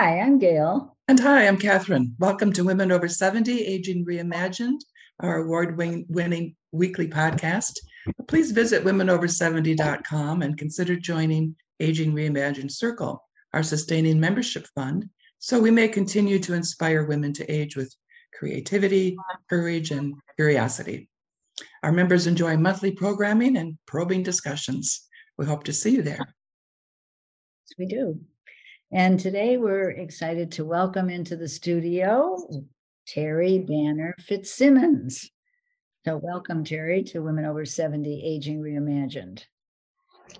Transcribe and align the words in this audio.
Hi, 0.00 0.20
I'm 0.20 0.38
Gail. 0.38 0.96
And 1.08 1.18
hi, 1.18 1.48
I'm 1.48 1.58
Catherine. 1.58 2.14
Welcome 2.20 2.52
to 2.52 2.62
Women 2.62 2.92
Over 2.92 3.08
70 3.08 3.64
Aging 3.64 4.06
Reimagined, 4.06 4.78
our 5.18 5.38
award 5.38 5.76
winning 5.76 6.54
weekly 6.70 7.08
podcast. 7.08 7.72
Please 8.28 8.52
visit 8.52 8.84
womenover70.com 8.84 10.42
and 10.42 10.56
consider 10.56 10.94
joining 10.94 11.56
Aging 11.80 12.12
Reimagined 12.14 12.70
Circle, 12.70 13.20
our 13.52 13.64
sustaining 13.64 14.20
membership 14.20 14.68
fund, 14.72 15.04
so 15.40 15.58
we 15.58 15.72
may 15.72 15.88
continue 15.88 16.38
to 16.38 16.54
inspire 16.54 17.04
women 17.04 17.32
to 17.32 17.52
age 17.52 17.74
with 17.74 17.92
creativity, 18.32 19.16
courage, 19.50 19.90
and 19.90 20.14
curiosity. 20.36 21.08
Our 21.82 21.90
members 21.90 22.28
enjoy 22.28 22.56
monthly 22.56 22.92
programming 22.92 23.56
and 23.56 23.76
probing 23.86 24.22
discussions. 24.22 25.08
We 25.36 25.46
hope 25.46 25.64
to 25.64 25.72
see 25.72 25.90
you 25.90 26.02
there. 26.02 26.34
Yes, 27.68 27.74
we 27.76 27.86
do. 27.86 28.20
And 28.90 29.20
today 29.20 29.58
we're 29.58 29.90
excited 29.90 30.50
to 30.52 30.64
welcome 30.64 31.10
into 31.10 31.36
the 31.36 31.46
studio 31.46 32.38
Terri 33.06 33.66
Banner 33.66 34.14
Fitzsimmons. 34.18 35.30
So, 36.06 36.16
welcome, 36.16 36.64
Terri, 36.64 37.04
to 37.12 37.20
Women 37.20 37.44
Over 37.44 37.66
70 37.66 38.22
Aging 38.24 38.62
Reimagined. 38.62 39.44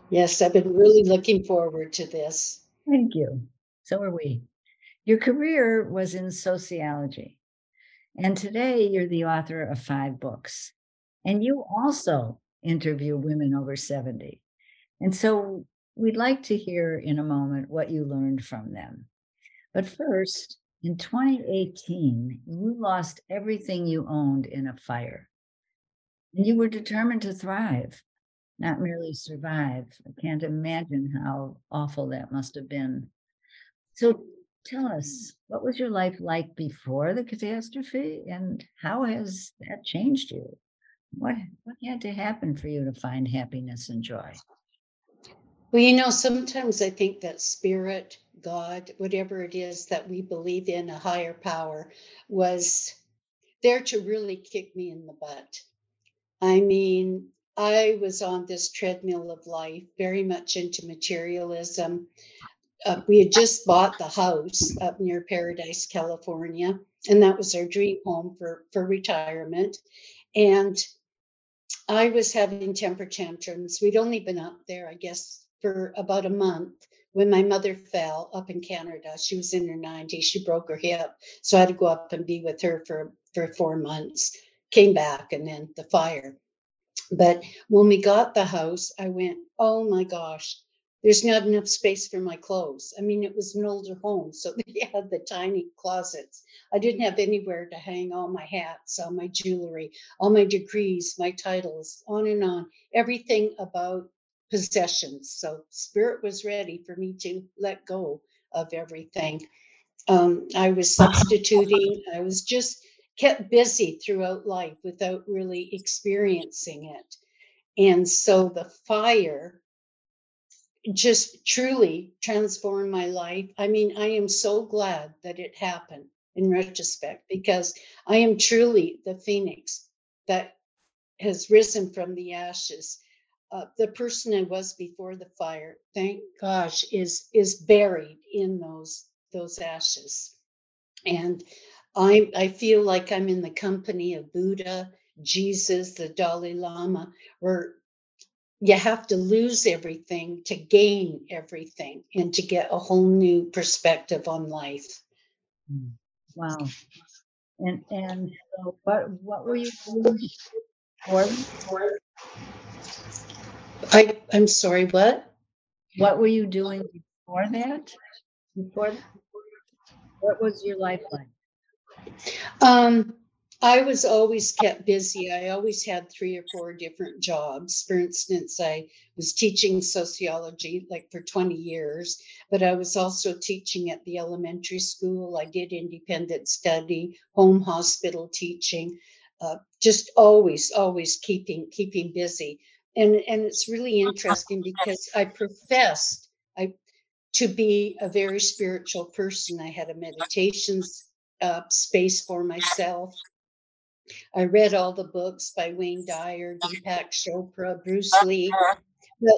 Yes, 0.09 0.41
I've 0.41 0.55
been 0.55 0.75
really 0.75 1.03
looking 1.05 1.45
forward 1.45 1.92
to 1.95 2.06
this. 2.06 2.65
Thank 2.89 3.15
you. 3.15 3.42
So 3.83 4.03
are 4.03 4.11
we. 4.11 4.45
Your 5.05 5.19
career 5.19 5.87
was 5.87 6.15
in 6.15 6.30
sociology, 6.30 7.37
and 8.17 8.34
today 8.34 8.87
you're 8.87 9.09
the 9.09 9.27
author 9.27 9.62
of 9.62 9.78
five 9.78 10.19
books. 10.19 10.73
And 11.27 11.45
you 11.45 11.64
also 11.69 12.39
interview 12.62 13.19
women 13.19 13.55
over 13.55 13.77
70. 13.77 14.41
And 15.03 15.14
so 15.14 15.67
We'd 15.99 16.17
like 16.17 16.45
to 16.45 16.57
hear 16.57 16.97
in 16.97 17.19
a 17.19 17.25
moment 17.25 17.69
what 17.69 17.91
you 17.91 18.05
learned 18.05 18.45
from 18.45 18.73
them. 18.73 19.07
But 19.75 19.89
first, 19.89 20.59
in 20.85 20.97
2018, 20.97 22.43
you 22.47 22.77
lost 22.79 23.21
everything 23.29 23.85
you 23.85 24.07
owned 24.09 24.47
in 24.47 24.69
a 24.69 24.77
fire. 24.77 25.29
And 26.35 26.47
you 26.47 26.57
were 26.57 26.69
determined 26.69 27.23
to 27.23 27.33
thrive, 27.33 28.01
not 28.61 28.81
merely 28.81 29.13
survive. 29.13 29.87
I 30.07 30.21
can't 30.21 30.45
imagine 30.45 31.21
how 31.25 31.57
awful 31.73 32.07
that 32.11 32.31
must 32.31 32.55
have 32.55 32.69
been. 32.69 33.09
So 33.95 34.23
tell 34.65 34.87
us, 34.87 35.33
what 35.49 35.65
was 35.65 35.81
your 35.81 35.91
life 35.91 36.19
like 36.21 36.55
before 36.55 37.13
the 37.13 37.25
catastrophe 37.25 38.23
and 38.31 38.65
how 38.81 39.03
has 39.03 39.51
that 39.63 39.85
changed 39.85 40.31
you? 40.31 40.57
What, 41.11 41.35
what 41.65 41.77
had 41.85 42.03
to 42.03 42.13
happen 42.13 42.57
for 42.57 42.69
you 42.69 42.85
to 42.85 43.01
find 43.01 43.27
happiness 43.27 43.89
and 43.89 44.01
joy? 44.01 44.33
Well, 45.70 45.83
you 45.83 45.97
know, 45.97 46.08
sometimes 46.08 46.80
I 46.80 46.88
think 46.88 47.20
that 47.20 47.42
spirit, 47.42 48.16
God, 48.41 48.91
whatever 48.97 49.42
it 49.42 49.55
is 49.55 49.84
that 49.86 50.08
we 50.08 50.22
believe 50.22 50.70
in, 50.70 50.88
a 50.88 50.98
higher 50.98 51.34
power, 51.34 51.92
was 52.28 52.94
there 53.62 53.80
to 53.80 54.00
really 54.00 54.36
kick 54.36 54.74
me 54.74 54.91
in 54.91 55.06
the 55.06 55.12
butt. 55.12 55.61
I 56.41 56.61
mean, 56.61 57.28
I 57.58 57.98
was 58.00 58.22
on 58.22 58.46
this 58.46 58.70
treadmill 58.70 59.30
of 59.30 59.46
life, 59.46 59.83
very 59.98 60.22
much 60.22 60.56
into 60.56 60.86
materialism. 60.86 62.06
Uh, 62.86 63.02
we 63.06 63.19
had 63.19 63.33
just 63.33 63.66
bought 63.66 63.98
the 63.98 64.08
house 64.08 64.74
up 64.80 65.00
near 65.00 65.20
Paradise, 65.20 65.84
California, 65.84 66.78
and 67.11 67.22
that 67.22 67.36
was 67.36 67.55
our 67.55 67.66
dream 67.66 67.98
home 68.06 68.36
for, 68.39 68.64
for 68.72 68.86
retirement. 68.86 69.77
And 70.34 70.78
I 71.89 72.08
was 72.08 72.33
having 72.33 72.72
temper 72.72 73.05
tantrums. 73.05 73.80
We'd 73.83 73.96
only 73.96 74.20
been 74.20 74.39
up 74.39 74.61
there, 74.67 74.89
I 74.89 74.95
guess, 74.95 75.45
for 75.61 75.92
about 75.96 76.27
a 76.27 76.30
month 76.30 76.74
when 77.13 77.30
my 77.30 77.42
mother 77.42 77.74
fell 77.74 78.30
up 78.35 78.51
in 78.51 78.61
Canada. 78.61 79.17
She 79.19 79.36
was 79.36 79.55
in 79.55 79.69
her 79.69 79.77
90s. 79.77 80.23
She 80.24 80.45
broke 80.45 80.69
her 80.69 80.77
hip. 80.77 81.11
So 81.42 81.57
I 81.57 81.61
had 81.61 81.69
to 81.69 81.74
go 81.74 81.86
up 81.86 82.13
and 82.13 82.27
be 82.27 82.42
with 82.42 82.63
her 82.63 82.85
for, 82.86 83.13
for 83.35 83.52
four 83.55 83.77
months. 83.77 84.36
Came 84.70 84.95
back 84.95 85.33
and 85.33 85.46
then 85.46 85.70
the 85.77 85.85
fire. 85.85 86.36
But 87.11 87.42
when 87.69 87.89
we 87.89 88.02
got 88.02 88.35
the 88.35 88.45
house, 88.45 88.92
I 88.98 89.08
went, 89.08 89.39
oh 89.58 89.89
my 89.89 90.05
gosh, 90.05 90.61
there's 91.02 91.24
not 91.24 91.46
enough 91.46 91.69
space 91.69 92.08
for 92.08 92.20
my 92.20 92.36
clothes. 92.36 92.92
I 92.98 93.02
mean, 93.02 93.25
it 93.25 93.35
was 93.35 93.55
an 93.55 93.64
older 93.64 93.95
home, 94.02 94.33
so 94.33 94.52
they 94.57 94.89
had 94.92 95.11
the 95.11 95.20
tiny 95.20 95.69
closets. 95.77 96.42
I 96.73 96.79
didn't 96.79 97.02
have 97.02 97.19
anywhere 97.19 97.67
to 97.67 97.77
hang 97.77 98.13
all 98.13 98.29
my 98.29 98.45
hats, 98.45 98.98
all 98.98 99.11
my 99.11 99.29
jewelry, 99.29 99.92
all 100.20 100.30
my 100.30 100.45
degrees, 100.45 101.14
my 101.19 101.30
titles, 101.30 102.02
on 102.08 102.27
and 102.27 102.45
on. 102.45 102.67
Everything 102.95 103.55
about 103.58 104.11
possessions. 104.51 105.31
So 105.31 105.63
spirit 105.70 106.23
was 106.23 106.45
ready 106.45 106.83
for 106.86 106.97
me 106.97 107.14
to 107.20 107.42
let 107.59 107.86
go 107.86 108.20
of 108.53 108.73
everything. 108.73 109.47
Um, 110.09 110.48
I 110.57 110.70
was 110.73 110.95
substituting. 110.95 112.03
I 112.14 112.20
was 112.20 112.42
just 112.42 112.85
kept 113.19 113.51
busy 113.51 113.98
throughout 114.05 114.47
life 114.47 114.77
without 114.85 115.25
really 115.29 115.69
experiencing 115.73 116.95
it. 116.97 117.17
And 117.77 118.08
so 118.08 118.48
the 118.48 118.70
fire 118.87 119.61
just 120.95 121.45
truly 121.47 122.14
transformed 122.23 122.91
my 122.91 123.07
life. 123.07 123.51
I 123.58 123.69
mean, 123.69 123.97
I 123.98 124.08
am 124.11 124.29
so 124.29 124.64
glad 124.64 125.14
that 125.23 125.39
it 125.39 125.57
happened 125.57 126.07
in 126.37 126.51
retrospect 126.51 127.25
because 127.29 127.75
I 128.06 128.19
am 128.19 128.38
truly 128.38 129.00
the 129.05 129.17
phoenix 129.17 129.87
that 130.29 130.56
has 131.20 131.50
risen 131.50 131.93
from 131.93 132.14
the 132.14 132.35
ashes 132.35 133.00
uh, 133.53 133.67
the 133.79 133.88
person 133.88 134.35
I 134.35 134.43
was 134.43 134.75
before 134.75 135.17
the 135.17 135.31
fire, 135.38 135.76
thank 135.94 136.20
gosh, 136.41 136.85
is 136.93 137.29
is 137.35 137.56
buried 137.56 138.19
in 138.32 138.61
those 138.61 139.06
those 139.32 139.59
ashes, 139.59 140.35
and 141.06 141.43
I 141.97 142.31
I 142.37 142.49
feel 142.49 142.82
like 142.82 143.12
I'm 143.12 143.29
in 143.29 143.43
the 143.43 143.50
company 143.50 144.14
of 144.14 144.32
Buddha, 144.32 144.93
Jesus, 145.23 145.94
the 145.94 146.08
Dalai 146.08 146.55
Lama, 146.55 147.12
where 147.41 147.75
you 148.61 148.75
have 148.76 149.06
to 149.08 149.17
lose 149.17 149.67
everything 149.67 150.43
to 150.47 150.56
gain 150.56 151.26
everything 151.31 152.05
and 152.14 152.35
to 152.35 152.43
get 152.43 152.69
a 152.73 152.79
whole 152.79 153.06
new 153.06 153.44
perspective 153.47 154.29
on 154.29 154.49
life. 154.49 155.03
Hmm. 155.70 155.88
Wow. 156.35 156.58
And 157.61 157.85
and 157.91 158.31
so 158.56 158.76
what 158.85 159.11
what 159.23 159.44
were 159.44 159.56
you 159.56 159.70
doing 159.87 160.19
before? 161.06 161.99
I, 163.93 164.19
I'm 164.32 164.46
sorry, 164.46 164.87
what? 164.87 165.32
What 165.96 166.19
were 166.19 166.26
you 166.26 166.46
doing 166.46 166.82
before 166.93 167.46
that? 167.50 167.93
Before, 168.56 168.93
what 170.20 170.43
was 170.43 170.62
your 170.64 170.78
life 170.78 171.02
like? 171.12 171.28
Um, 172.61 173.14
I 173.61 173.82
was 173.82 174.05
always 174.05 174.52
kept 174.52 174.87
busy. 174.87 175.32
I 175.32 175.49
always 175.49 175.84
had 175.84 176.11
three 176.11 176.37
or 176.37 176.44
four 176.52 176.72
different 176.72 177.20
jobs. 177.20 177.84
For 177.87 177.99
instance, 177.99 178.61
I 178.61 178.87
was 179.16 179.32
teaching 179.32 179.82
sociology 179.82 180.87
like 180.90 181.08
for 181.10 181.20
20 181.20 181.55
years, 181.55 182.22
but 182.50 182.62
I 182.62 182.75
was 182.75 182.96
also 182.96 183.34
teaching 183.40 183.90
at 183.90 184.05
the 184.05 184.19
elementary 184.19 184.78
school. 184.78 185.37
I 185.38 185.44
did 185.44 185.72
independent 185.72 186.49
study, 186.49 187.19
home 187.34 187.60
hospital 187.60 188.28
teaching, 188.32 188.99
uh, 189.40 189.56
just 189.81 190.10
always, 190.16 190.70
always 190.70 191.16
keeping 191.16 191.69
keeping 191.70 192.12
busy 192.12 192.60
and 192.99 193.14
and 193.29 193.43
it's 193.43 193.69
really 193.69 194.00
interesting 194.00 194.61
because 194.62 195.09
I 195.14 195.25
professed 195.25 196.29
I 196.59 196.75
to 197.35 197.49
be 197.49 197.97
a 198.00 198.09
very 198.09 198.41
spiritual 198.41 199.06
person. 199.06 199.61
I 199.61 199.69
had 199.69 199.91
a 199.91 199.94
meditation 199.94 200.82
uh, 201.41 201.62
space 201.70 202.25
for 202.25 202.43
myself. 202.43 203.14
I 204.34 204.44
read 204.44 204.75
all 204.75 204.93
the 204.93 205.05
books 205.05 205.52
by 205.56 205.75
Wayne 205.75 206.05
Dyer, 206.06 206.56
Deepak 206.56 207.11
Chopra, 207.12 207.82
Bruce 207.84 208.12
Lee, 208.25 208.52
but 209.20 209.34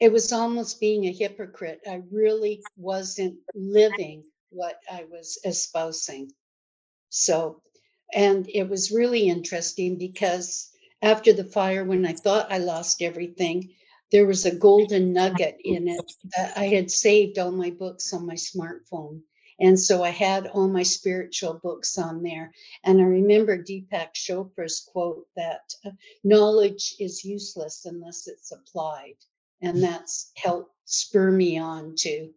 it 0.00 0.12
was 0.12 0.32
almost 0.32 0.80
being 0.80 1.06
a 1.06 1.12
hypocrite. 1.12 1.80
I 1.88 2.02
really 2.10 2.60
wasn't 2.76 3.36
living 3.54 4.24
what 4.50 4.76
I 4.90 5.04
was 5.04 5.38
espousing. 5.44 6.32
So, 7.08 7.62
and 8.12 8.48
it 8.52 8.68
was 8.68 8.90
really 8.90 9.28
interesting 9.28 9.96
because 9.96 10.71
after 11.02 11.32
the 11.32 11.44
fire, 11.44 11.84
when 11.84 12.06
I 12.06 12.12
thought 12.12 12.52
I 12.52 12.58
lost 12.58 13.02
everything, 13.02 13.70
there 14.12 14.26
was 14.26 14.46
a 14.46 14.54
golden 14.54 15.12
nugget 15.12 15.56
in 15.64 15.88
it 15.88 16.12
that 16.36 16.56
I 16.56 16.66
had 16.66 16.90
saved 16.90 17.38
all 17.38 17.50
my 17.50 17.70
books 17.70 18.12
on 18.12 18.26
my 18.26 18.34
smartphone. 18.34 19.22
And 19.58 19.78
so 19.78 20.02
I 20.02 20.10
had 20.10 20.48
all 20.48 20.68
my 20.68 20.82
spiritual 20.82 21.54
books 21.62 21.98
on 21.98 22.22
there. 22.22 22.52
And 22.84 23.00
I 23.00 23.04
remember 23.04 23.56
Deepak 23.56 24.12
Chopra's 24.14 24.86
quote 24.92 25.26
that 25.36 25.74
knowledge 26.24 26.94
is 26.98 27.24
useless 27.24 27.84
unless 27.84 28.28
it's 28.28 28.52
applied. 28.52 29.16
And 29.60 29.82
that's 29.82 30.32
helped 30.36 30.74
spur 30.84 31.30
me 31.30 31.58
on 31.58 31.94
to, 31.98 32.30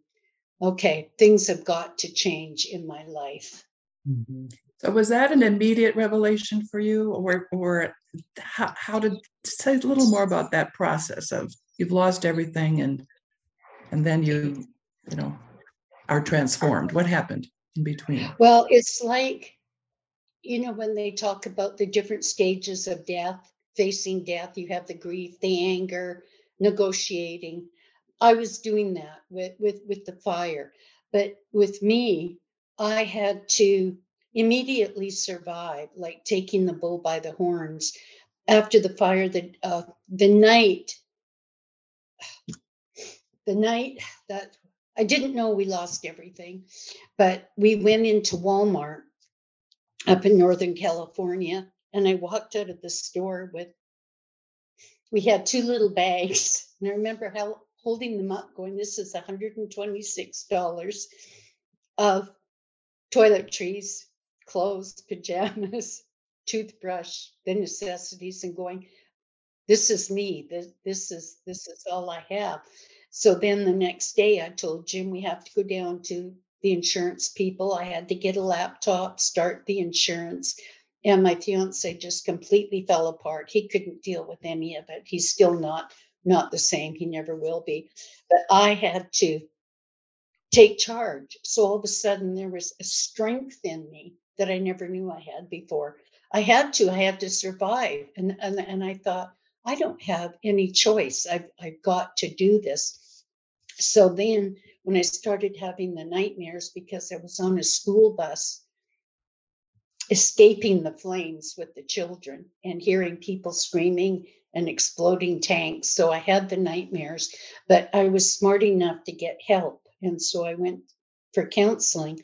okay, 0.62 1.10
things 1.18 1.48
have 1.48 1.64
got 1.64 1.98
to 1.98 2.12
change 2.12 2.66
in 2.66 2.86
my 2.86 3.04
life. 3.06 3.64
Mm-hmm. 4.08 4.46
So 4.78 4.90
was 4.90 5.08
that 5.08 5.32
an 5.32 5.42
immediate 5.42 5.96
revelation 5.96 6.64
for 6.66 6.78
you, 6.78 7.12
or 7.12 7.48
or 7.50 7.94
how, 8.38 8.74
how 8.76 8.98
did 8.98 9.14
say 9.44 9.74
a 9.74 9.78
little 9.78 10.10
more 10.10 10.22
about 10.22 10.50
that 10.50 10.74
process 10.74 11.32
of 11.32 11.52
you've 11.78 11.92
lost 11.92 12.24
everything 12.24 12.80
and 12.80 13.06
and 13.92 14.04
then 14.04 14.22
you 14.22 14.64
you 15.10 15.16
know 15.16 15.36
are 16.08 16.20
transformed? 16.20 16.92
What 16.92 17.06
happened 17.06 17.46
in 17.76 17.84
between? 17.84 18.28
Well, 18.38 18.66
it's 18.70 19.02
like, 19.02 19.54
you 20.42 20.60
know, 20.60 20.72
when 20.72 20.94
they 20.94 21.10
talk 21.10 21.46
about 21.46 21.76
the 21.76 21.86
different 21.86 22.24
stages 22.24 22.86
of 22.86 23.06
death, 23.06 23.52
facing 23.76 24.24
death, 24.24 24.56
you 24.56 24.68
have 24.68 24.86
the 24.86 24.94
grief, 24.94 25.38
the 25.40 25.66
anger, 25.66 26.24
negotiating. 26.60 27.68
I 28.20 28.34
was 28.34 28.58
doing 28.58 28.94
that 28.94 29.22
with 29.30 29.52
with 29.58 29.80
with 29.86 30.04
the 30.04 30.12
fire. 30.12 30.72
But 31.12 31.36
with 31.52 31.82
me, 31.82 32.38
I 32.78 33.04
had 33.04 33.48
to 33.50 33.96
immediately 34.36 35.08
survive, 35.08 35.88
like 35.96 36.22
taking 36.24 36.66
the 36.66 36.74
bull 36.74 36.98
by 36.98 37.18
the 37.18 37.32
horns. 37.32 37.96
After 38.46 38.78
the 38.78 38.90
fire, 38.90 39.28
the 39.28 39.52
uh, 39.62 39.82
the 40.08 40.28
night, 40.28 40.92
the 43.46 43.54
night 43.56 44.02
that 44.28 44.56
I 44.96 45.04
didn't 45.04 45.34
know 45.34 45.50
we 45.50 45.64
lost 45.64 46.04
everything, 46.04 46.66
but 47.18 47.50
we 47.56 47.76
went 47.76 48.06
into 48.06 48.36
Walmart 48.36 49.00
up 50.06 50.26
in 50.26 50.38
Northern 50.38 50.74
California, 50.74 51.66
and 51.92 52.06
I 52.06 52.14
walked 52.14 52.54
out 52.54 52.70
of 52.70 52.80
the 52.82 52.90
store 52.90 53.50
with. 53.52 53.68
We 55.10 55.22
had 55.22 55.46
two 55.46 55.62
little 55.62 55.90
bags, 55.90 56.66
and 56.80 56.90
I 56.90 56.92
remember 56.94 57.32
how 57.34 57.62
holding 57.82 58.16
them 58.18 58.30
up, 58.32 58.54
going, 58.54 58.76
"This 58.76 58.98
is 58.98 59.14
$126 59.14 61.06
of 61.98 62.28
toiletries, 63.12 64.04
clothes, 64.46 65.00
pajamas, 65.08 66.02
toothbrush, 66.46 67.28
the 67.44 67.54
necessities, 67.54 68.44
and 68.44 68.56
going, 68.56 68.86
this 69.68 69.90
is 69.90 70.10
me. 70.10 70.46
This, 70.48 70.68
this 70.84 71.10
is 71.10 71.38
this 71.44 71.66
is 71.66 71.84
all 71.90 72.08
I 72.08 72.24
have. 72.30 72.60
So 73.10 73.34
then 73.34 73.64
the 73.64 73.72
next 73.72 74.14
day 74.14 74.40
I 74.40 74.50
told 74.50 74.86
Jim 74.86 75.10
we 75.10 75.22
have 75.22 75.44
to 75.44 75.50
go 75.56 75.62
down 75.62 76.02
to 76.02 76.34
the 76.62 76.72
insurance 76.72 77.28
people. 77.28 77.74
I 77.74 77.84
had 77.84 78.08
to 78.08 78.14
get 78.14 78.36
a 78.36 78.42
laptop, 78.42 79.20
start 79.20 79.64
the 79.66 79.80
insurance. 79.80 80.58
And 81.04 81.22
my 81.22 81.34
fiance 81.36 81.96
just 81.98 82.24
completely 82.24 82.84
fell 82.86 83.08
apart. 83.08 83.50
He 83.50 83.68
couldn't 83.68 84.02
deal 84.02 84.24
with 84.26 84.40
any 84.42 84.76
of 84.76 84.84
it. 84.88 85.02
He's 85.04 85.30
still 85.30 85.58
not 85.58 85.92
not 86.24 86.50
the 86.50 86.58
same. 86.58 86.94
He 86.94 87.06
never 87.06 87.36
will 87.36 87.62
be. 87.64 87.90
But 88.28 88.40
I 88.50 88.74
had 88.74 89.12
to 89.14 89.40
take 90.50 90.78
charge. 90.78 91.38
So 91.42 91.64
all 91.64 91.76
of 91.76 91.84
a 91.84 91.88
sudden 91.88 92.34
there 92.34 92.48
was 92.48 92.72
a 92.80 92.84
strength 92.84 93.60
in 93.62 93.88
me 93.90 94.14
that 94.38 94.50
I 94.50 94.58
never 94.58 94.88
knew 94.88 95.10
I 95.10 95.20
had 95.20 95.48
before. 95.50 95.96
I 96.32 96.40
had 96.40 96.72
to, 96.74 96.90
I 96.90 96.96
had 96.96 97.20
to 97.20 97.30
survive. 97.30 98.06
And 98.16 98.36
and, 98.40 98.58
and 98.58 98.84
I 98.84 98.94
thought, 98.94 99.32
I 99.64 99.74
don't 99.74 100.02
have 100.02 100.34
any 100.44 100.70
choice. 100.70 101.26
I've 101.26 101.48
I've 101.60 101.82
got 101.82 102.16
to 102.18 102.28
do 102.28 102.60
this. 102.60 103.24
So 103.78 104.08
then 104.08 104.56
when 104.82 104.96
I 104.96 105.02
started 105.02 105.56
having 105.56 105.94
the 105.94 106.04
nightmares 106.04 106.70
because 106.70 107.12
I 107.12 107.16
was 107.16 107.40
on 107.40 107.58
a 107.58 107.64
school 107.64 108.12
bus 108.12 108.62
escaping 110.10 110.82
the 110.82 110.92
flames 110.92 111.54
with 111.58 111.74
the 111.74 111.82
children 111.82 112.46
and 112.64 112.80
hearing 112.80 113.16
people 113.16 113.52
screaming 113.52 114.26
and 114.54 114.68
exploding 114.68 115.40
tanks. 115.40 115.90
So 115.90 116.10
I 116.10 116.18
had 116.18 116.48
the 116.48 116.56
nightmares, 116.56 117.34
but 117.68 117.90
I 117.92 118.08
was 118.08 118.32
smart 118.32 118.62
enough 118.62 119.04
to 119.04 119.12
get 119.12 119.38
help. 119.46 119.82
And 120.02 120.20
so 120.20 120.44
I 120.44 120.54
went 120.54 120.80
for 121.34 121.46
counseling. 121.46 122.20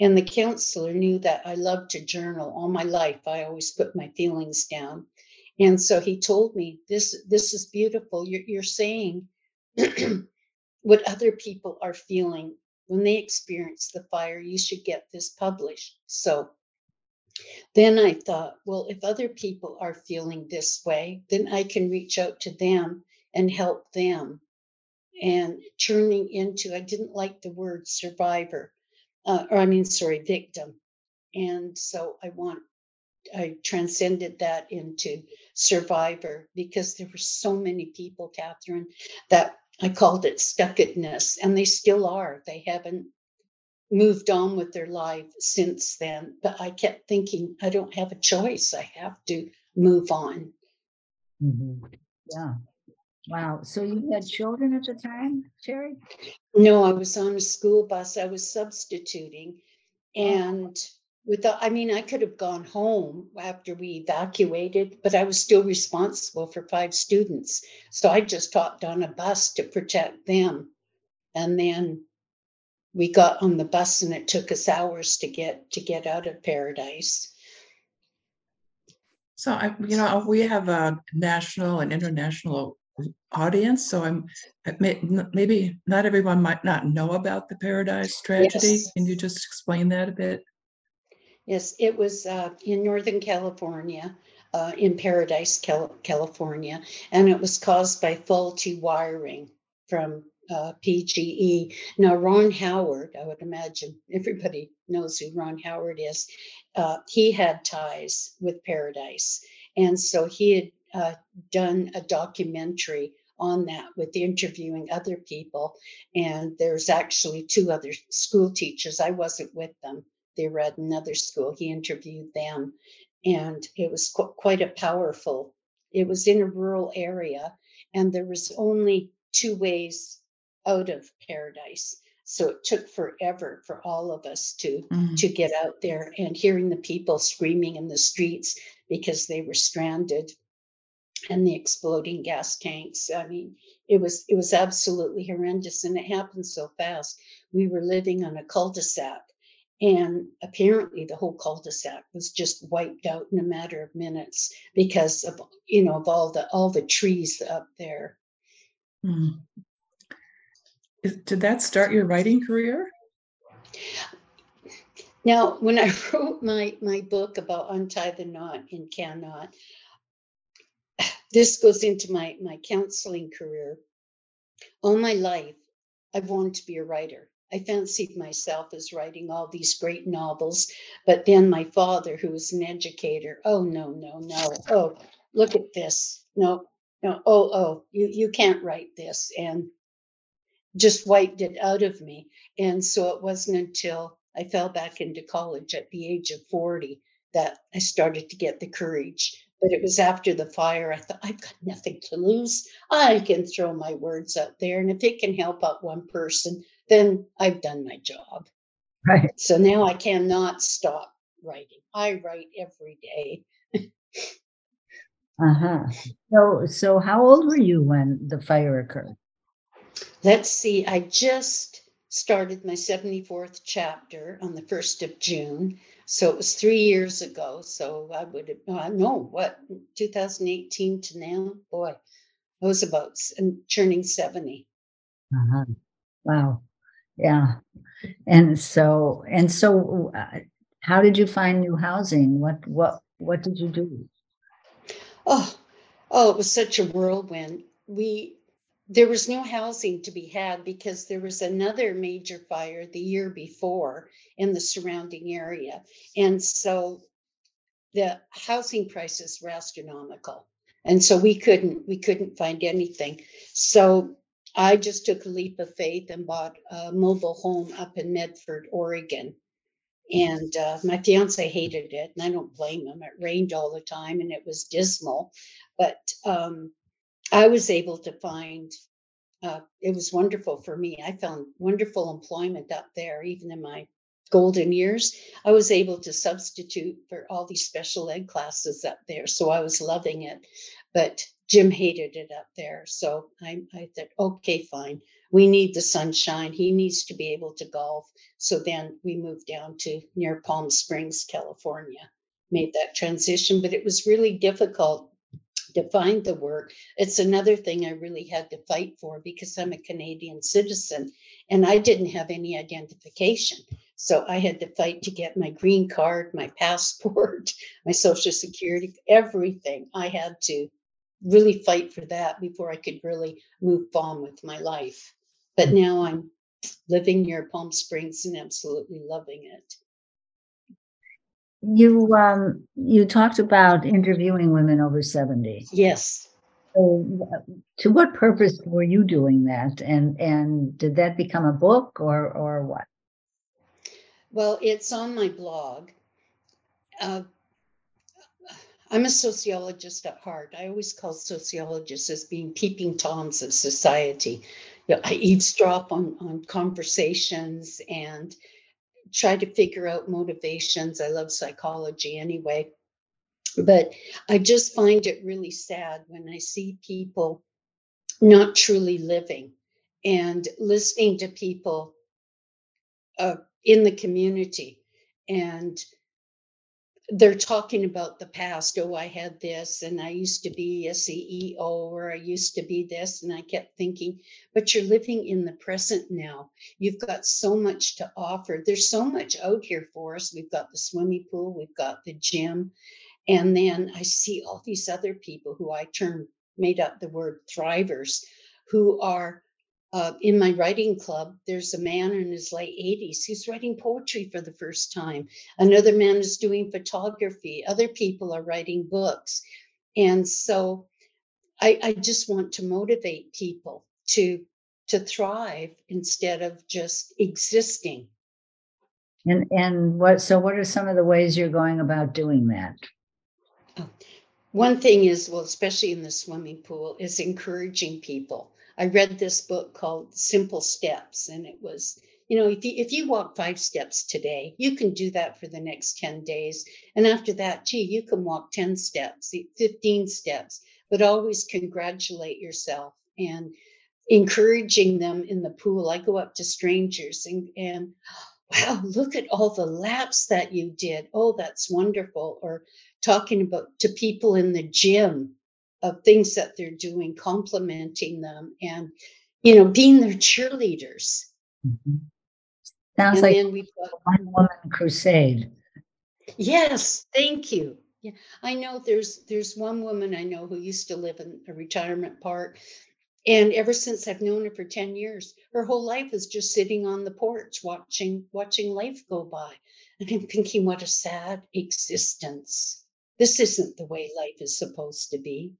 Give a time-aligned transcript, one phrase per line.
[0.00, 3.26] And the counselor knew that I loved to journal all my life.
[3.26, 5.06] I always put my feelings down.
[5.58, 8.28] And so he told me, "This this is beautiful.
[8.28, 9.28] You're, you're saying
[10.82, 12.56] what other people are feeling
[12.88, 14.38] when they experience the fire.
[14.38, 16.50] You should get this published." So
[17.74, 22.18] then I thought, well, if other people are feeling this way, then I can reach
[22.18, 23.04] out to them
[23.34, 24.40] and help them.
[25.22, 28.72] And turning into, I didn't like the word survivor,
[29.26, 30.74] uh, or I mean, sorry, victim.
[31.34, 32.60] And so I want,
[33.36, 35.22] I transcended that into
[35.54, 38.86] survivor because there were so many people, Catherine,
[39.30, 42.42] that I called it stuckedness, and they still are.
[42.46, 43.06] They haven't
[43.90, 46.38] moved on with their life since then.
[46.42, 48.72] But I kept thinking, I don't have a choice.
[48.74, 50.52] I have to move on.
[51.42, 51.80] Mhm.
[52.32, 52.54] Yeah.
[53.28, 53.60] Wow.
[53.62, 55.96] So you had children at the time, Terri?
[56.54, 58.16] No, I was on a school bus.
[58.16, 59.58] I was substituting.
[60.16, 60.22] Oh.
[60.22, 60.76] And
[61.24, 65.64] without, I mean, I could have gone home after we evacuated, but I was still
[65.64, 67.64] responsible for five students.
[67.90, 70.70] So I just hopped on a bus to protect them.
[71.34, 72.04] And then
[72.94, 76.26] we got on the bus and it took us hours to get to get out
[76.26, 77.32] of paradise.
[79.34, 82.78] So I, you know, we have a national and international
[83.32, 84.26] audience, so I'm
[84.80, 85.00] may-
[85.32, 88.66] maybe not everyone might not know about the Paradise tragedy.
[88.66, 88.92] Yes.
[88.92, 90.44] Can you just explain that a bit?
[91.46, 94.16] Yes, it was uh, in Northern California,
[94.52, 99.48] uh, in Paradise, Cal- California, and it was caused by faulty wiring
[99.88, 101.74] from uh, PGE.
[101.98, 106.26] Now, Ron Howard, I would imagine everybody knows who Ron Howard is.
[106.74, 109.44] Uh, he had ties with Paradise,
[109.76, 111.14] and so he had uh,
[111.52, 115.74] done a documentary on that with interviewing other people.
[116.14, 118.98] And there's actually two other school teachers.
[119.00, 120.04] I wasn't with them.
[120.36, 121.54] They were at another school.
[121.58, 122.72] He interviewed them,
[123.24, 125.54] and it was qu- quite a powerful.
[125.92, 127.54] It was in a rural area,
[127.94, 130.20] and there was only two ways
[130.66, 131.96] out of paradise.
[132.24, 135.16] So it took forever for all of us to Mm.
[135.18, 139.54] to get out there and hearing the people screaming in the streets because they were
[139.54, 140.32] stranded
[141.30, 143.10] and the exploding gas tanks.
[143.14, 143.56] I mean,
[143.88, 147.18] it was it was absolutely horrendous and it happened so fast.
[147.52, 149.22] We were living on a cul-de-sac
[149.80, 155.24] and apparently the whole cul-de-sac was just wiped out in a matter of minutes because
[155.24, 158.16] of you know of all the all the trees up there.
[159.04, 159.40] Mm.
[161.02, 162.90] Did that start your writing career?
[165.24, 169.54] Now, when I wrote my my book about untie the knot and cannot,
[171.32, 173.78] this goes into my my counseling career.
[174.82, 175.56] All my life,
[176.14, 177.28] I've wanted to be a writer.
[177.52, 180.70] I fancied myself as writing all these great novels,
[181.06, 184.98] but then my father, who was an educator, oh no, no, no, oh
[185.34, 186.64] look at this, no,
[187.02, 189.68] no, oh oh, you you can't write this, and
[190.76, 192.28] just wiped it out of me.
[192.58, 197.00] And so it wasn't until I fell back into college at the age of 40
[197.34, 199.45] that I started to get the courage.
[199.60, 202.68] But it was after the fire, I thought, I've got nothing to lose.
[202.90, 204.80] I can throw my words out there.
[204.80, 208.48] And if it can help out one person, then I've done my job.
[209.06, 209.30] Right.
[209.36, 211.80] So now I cannot stop writing.
[211.94, 213.44] I write every day.
[215.42, 215.84] uh-huh.
[216.32, 219.16] So so how old were you when the fire occurred?
[220.22, 220.84] Let's see.
[220.86, 221.82] I just
[222.16, 225.78] started my 74th chapter on the 1st of June.
[226.06, 227.60] So it was three years ago.
[227.62, 229.58] So I would have, uh, no, what,
[229.96, 231.52] 2018 to now?
[231.70, 233.18] Boy, I was about
[233.68, 234.66] turning 70.
[235.34, 235.64] Uh-huh.
[236.24, 236.62] Wow.
[237.18, 237.56] Yeah.
[238.26, 240.38] And so, and so, uh,
[240.80, 242.40] how did you find new housing?
[242.40, 244.08] What, what, what did you do?
[245.26, 245.54] Oh,
[246.10, 247.64] oh, it was such a whirlwind.
[247.86, 248.35] We
[248.88, 253.30] there was no housing to be had because there was another major fire the year
[253.30, 255.82] before in the surrounding area.
[256.16, 257.00] And so
[257.94, 260.46] the housing prices were astronomical.
[260.84, 263.22] And so we couldn't we couldn't find anything.
[263.52, 264.16] So
[264.54, 268.68] I just took a leap of faith and bought a mobile home up in Medford,
[268.70, 269.34] Oregon.
[270.12, 273.02] And uh, my fiance hated it, and I don't blame him.
[273.02, 275.32] It rained all the time and it was dismal.
[275.76, 276.70] But um,
[277.32, 278.72] I was able to find
[279.42, 280.98] uh, it was wonderful for me.
[281.04, 283.86] I found wonderful employment up there, even in my
[284.30, 285.14] golden years.
[285.44, 289.26] I was able to substitute for all these special ed classes up there.
[289.26, 290.46] So I was loving it.
[290.94, 292.84] But Jim hated it up there.
[292.86, 295.00] So I, I thought, okay, fine.
[295.30, 296.52] We need the sunshine.
[296.52, 298.06] He needs to be able to golf.
[298.38, 302.10] So then we moved down to near Palm Springs, California,
[302.50, 303.60] made that transition.
[303.60, 305.10] But it was really difficult
[305.76, 306.72] to find the work.
[306.96, 311.12] It's another thing I really had to fight for because I'm a Canadian citizen
[311.50, 313.58] and I didn't have any identification.
[313.94, 317.52] So I had to fight to get my green card, my passport,
[317.86, 319.88] my social security, everything.
[319.94, 320.68] I had to
[321.22, 325.14] really fight for that before I could really move on with my life.
[325.58, 326.30] But now I'm
[326.88, 329.74] living near Palm Springs and absolutely loving it
[331.62, 336.28] you um you talked about interviewing women over 70 yes.
[336.76, 337.28] So
[337.78, 339.80] to what purpose were you doing that?
[339.80, 342.84] And and did that become a book or or what?
[344.30, 345.90] Well it's on my blog.
[347.00, 347.22] Uh,
[348.90, 350.54] i'm a sociologist at heart.
[350.58, 354.42] I always call sociologists as being peeping toms of society.
[354.86, 358.34] You know, i eavesdrop on on conversations and
[359.16, 361.00] try to figure out motivations.
[361.00, 362.68] I love psychology anyway.
[363.56, 363.92] But
[364.28, 367.42] I just find it really sad when I see people
[368.20, 369.52] not truly living
[370.04, 371.94] and listening to people
[373.18, 374.78] uh, in the community
[375.28, 375.78] and
[377.08, 378.78] they're talking about the past.
[378.78, 382.62] Oh, I had this, and I used to be a CEO, or I used to
[382.62, 383.22] be this.
[383.22, 384.20] And I kept thinking,
[384.54, 386.50] but you're living in the present now.
[386.78, 388.62] You've got so much to offer.
[388.64, 390.34] There's so much out here for us.
[390.34, 392.72] We've got the swimming pool, we've got the gym.
[393.28, 397.40] And then I see all these other people who I term made up the word
[397.48, 398.24] thrivers
[398.68, 399.42] who are
[399.96, 404.28] uh, in my writing club, there's a man in his late 80s who's writing poetry
[404.30, 405.26] for the first time.
[405.58, 407.64] Another man is doing photography.
[407.66, 409.40] Other people are writing books.
[409.96, 410.84] And so
[411.62, 414.44] I, I just want to motivate people to
[414.88, 418.08] to thrive instead of just existing.
[419.24, 422.76] And and what so what are some of the ways you're going about doing that?
[423.78, 423.88] Oh,
[424.52, 429.40] one thing is, well, especially in the swimming pool, is encouraging people I read this
[429.40, 433.58] book called Simple Steps, and it was, you know, if you, if you walk five
[433.58, 436.66] steps today, you can do that for the next 10 days.
[436.94, 442.92] And after that, gee, you can walk 10 steps, 15 steps, but always congratulate yourself
[443.18, 443.54] and
[444.08, 445.88] encouraging them in the pool.
[445.88, 447.94] I go up to strangers and, and
[448.52, 451.08] wow, look at all the laps that you did.
[451.14, 452.38] Oh, that's wonderful.
[452.42, 452.64] Or
[453.02, 455.35] talking about to people in the gym
[455.82, 458.90] of things that they're doing, complimenting them, and
[459.42, 461.26] you know, being their cheerleaders.
[461.66, 461.96] Mm-hmm.
[462.98, 465.50] Sounds and like then we've got one woman crusade.
[466.36, 467.76] Yes, thank you.
[468.02, 471.54] Yeah, I know there's there's one woman I know who used to live in a
[471.54, 472.58] retirement park,
[473.26, 476.86] and ever since I've known her for 10 years, her whole life is just sitting
[476.86, 479.52] on the porch watching watching life go by.
[480.00, 482.84] And I'm thinking, what a sad existence.
[483.18, 485.54] This isn't the way life is supposed to be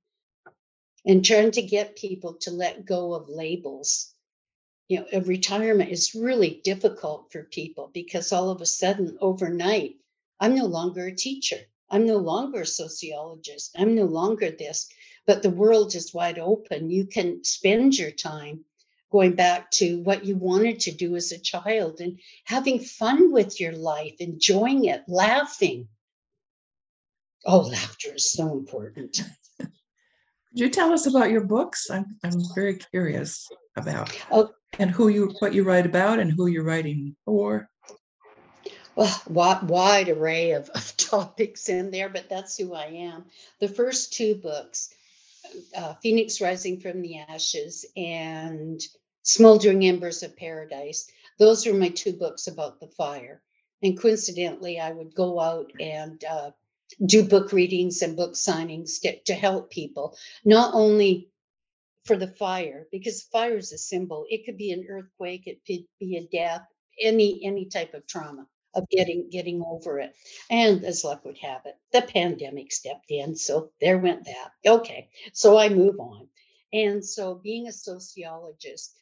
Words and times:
and 1.07 1.25
trying 1.25 1.53
to 1.53 1.63
get 1.63 1.97
people 1.97 2.35
to 2.35 2.51
let 2.51 2.85
go 2.85 3.15
of 3.15 3.29
labels 3.29 4.15
you 4.89 5.01
know, 5.01 5.07
a 5.13 5.21
retirement 5.23 5.91
is 5.91 6.15
really 6.15 6.61
difficult 6.63 7.33
for 7.33 7.45
people 7.45 7.91
because 7.93 8.33
all 8.33 8.51
of 8.51 8.61
a 8.61 8.67
sudden, 8.67 9.19
overnight, 9.21 9.97
I'm 10.39 10.55
no 10.55 10.67
longer 10.67 11.07
a 11.07 11.15
teacher. 11.15 11.59
I'm 11.91 12.07
no 12.07 12.19
longer 12.19 12.61
a 12.61 12.67
sociologist. 12.67 13.75
I'm 13.77 13.95
no 13.95 14.05
longer 14.05 14.51
this, 14.51 14.89
but 15.27 15.43
the 15.43 15.51
world 15.51 15.95
is 15.95 16.15
wide 16.15 16.39
open. 16.39 16.91
You 16.91 17.07
can 17.07 17.43
spend 17.43 17.97
your 17.99 18.11
time 18.13 18.65
going 19.11 19.35
back 19.35 19.71
to 19.73 20.01
what 20.03 20.25
you 20.25 20.37
wanted 20.37 20.81
to 20.81 20.93
do 20.93 21.17
as 21.17 21.33
a 21.33 21.39
child 21.39 22.01
and 22.01 22.21
having 22.45 22.81
fun 22.81 23.33
with 23.33 23.61
your 23.61 23.73
life, 23.73 24.15
enjoying 24.21 24.85
it, 24.85 25.03
laughing. 25.09 25.89
Oh, 27.45 27.61
laughter 27.61 28.15
is 28.15 28.31
so 28.31 28.53
important. 28.53 29.21
Could 30.57 30.63
you 30.63 30.71
tell 30.71 30.95
us 30.95 31.05
about 31.05 31.31
your 31.31 31.45
books? 31.45 31.91
I'm, 31.91 32.17
I'm 32.25 32.41
very 32.55 32.77
curious 32.77 33.47
about. 33.77 34.19
Oh, 34.31 34.49
and 34.79 34.91
who 34.91 35.09
you 35.09 35.35
what 35.41 35.53
you 35.53 35.65
write 35.65 35.85
about 35.85 36.19
and 36.19 36.33
who 36.33 36.47
you're 36.47 36.65
writing 36.65 37.15
for. 37.27 37.69
Well, 38.95 39.23
wide, 39.29 39.65
wide 39.65 40.09
array 40.09 40.53
of, 40.53 40.71
of 40.75 40.97
topics 40.97 41.69
in 41.69 41.91
there, 41.91 42.09
but 42.09 42.31
that's 42.31 42.57
who 42.57 42.73
I 42.73 42.87
am. 42.87 43.27
The 43.61 43.69
first 43.69 44.15
two 44.15 44.37
books, 44.37 44.95
uh, 45.77 45.93
Phoenix 45.97 46.41
Rising 46.41 46.81
from 46.81 47.03
the 47.03 47.19
Ashes 47.19 47.85
and 47.95 48.81
Smoldering 49.25 49.85
Embers 49.85 50.23
of 50.23 50.39
Paradise, 50.39 51.07
those 51.39 51.67
are 51.67 51.75
my 51.75 51.91
two 51.91 52.15
books 52.15 52.47
about 52.47 52.81
the 52.81 52.89
fire. 52.89 53.43
And 53.83 54.01
coincidentally, 54.01 54.81
I 54.81 54.93
would 54.93 55.15
go 55.15 55.39
out 55.39 55.71
and 55.79 56.25
uh, 56.25 56.53
do 57.05 57.25
book 57.25 57.53
readings 57.53 58.03
and 58.03 58.17
book 58.17 58.35
signings 58.35 59.01
to, 59.03 59.19
to 59.25 59.35
help 59.35 59.71
people, 59.71 60.17
not 60.45 60.75
only 60.75 61.29
for 62.07 62.17
the 62.17 62.29
fire 62.29 62.87
because 62.93 63.23
fire 63.25 63.57
is 63.57 63.73
a 63.73 63.79
symbol. 63.79 64.27
It 64.31 64.45
could 64.47 64.57
be 64.57 64.71
an 64.71 64.87
earthquake 64.89 65.47
it 65.47 65.61
could 65.67 65.85
be 65.99 66.17
a 66.17 66.25
death 66.25 66.63
any 67.03 67.45
any 67.45 67.67
type 67.67 67.93
of 67.95 68.07
trauma 68.07 68.47
of 68.75 68.89
getting 68.89 69.29
getting 69.29 69.63
over 69.63 69.99
it. 69.99 70.15
And 70.49 70.85
as 70.85 71.05
luck 71.05 71.25
would 71.25 71.39
have 71.39 71.63
it 71.67 71.77
the 71.93 72.03
pandemic 72.03 72.73
stepped 72.73 73.11
in 73.11 73.35
so 73.35 73.71
there 73.81 73.99
went 73.99 74.25
that. 74.25 74.53
Okay 74.65 75.09
so 75.33 75.59
i 75.59 75.69
move 75.69 75.99
on. 75.99 76.29
And 76.73 77.05
so 77.05 77.35
being 77.35 77.67
a 77.67 77.73
sociologist 77.73 78.95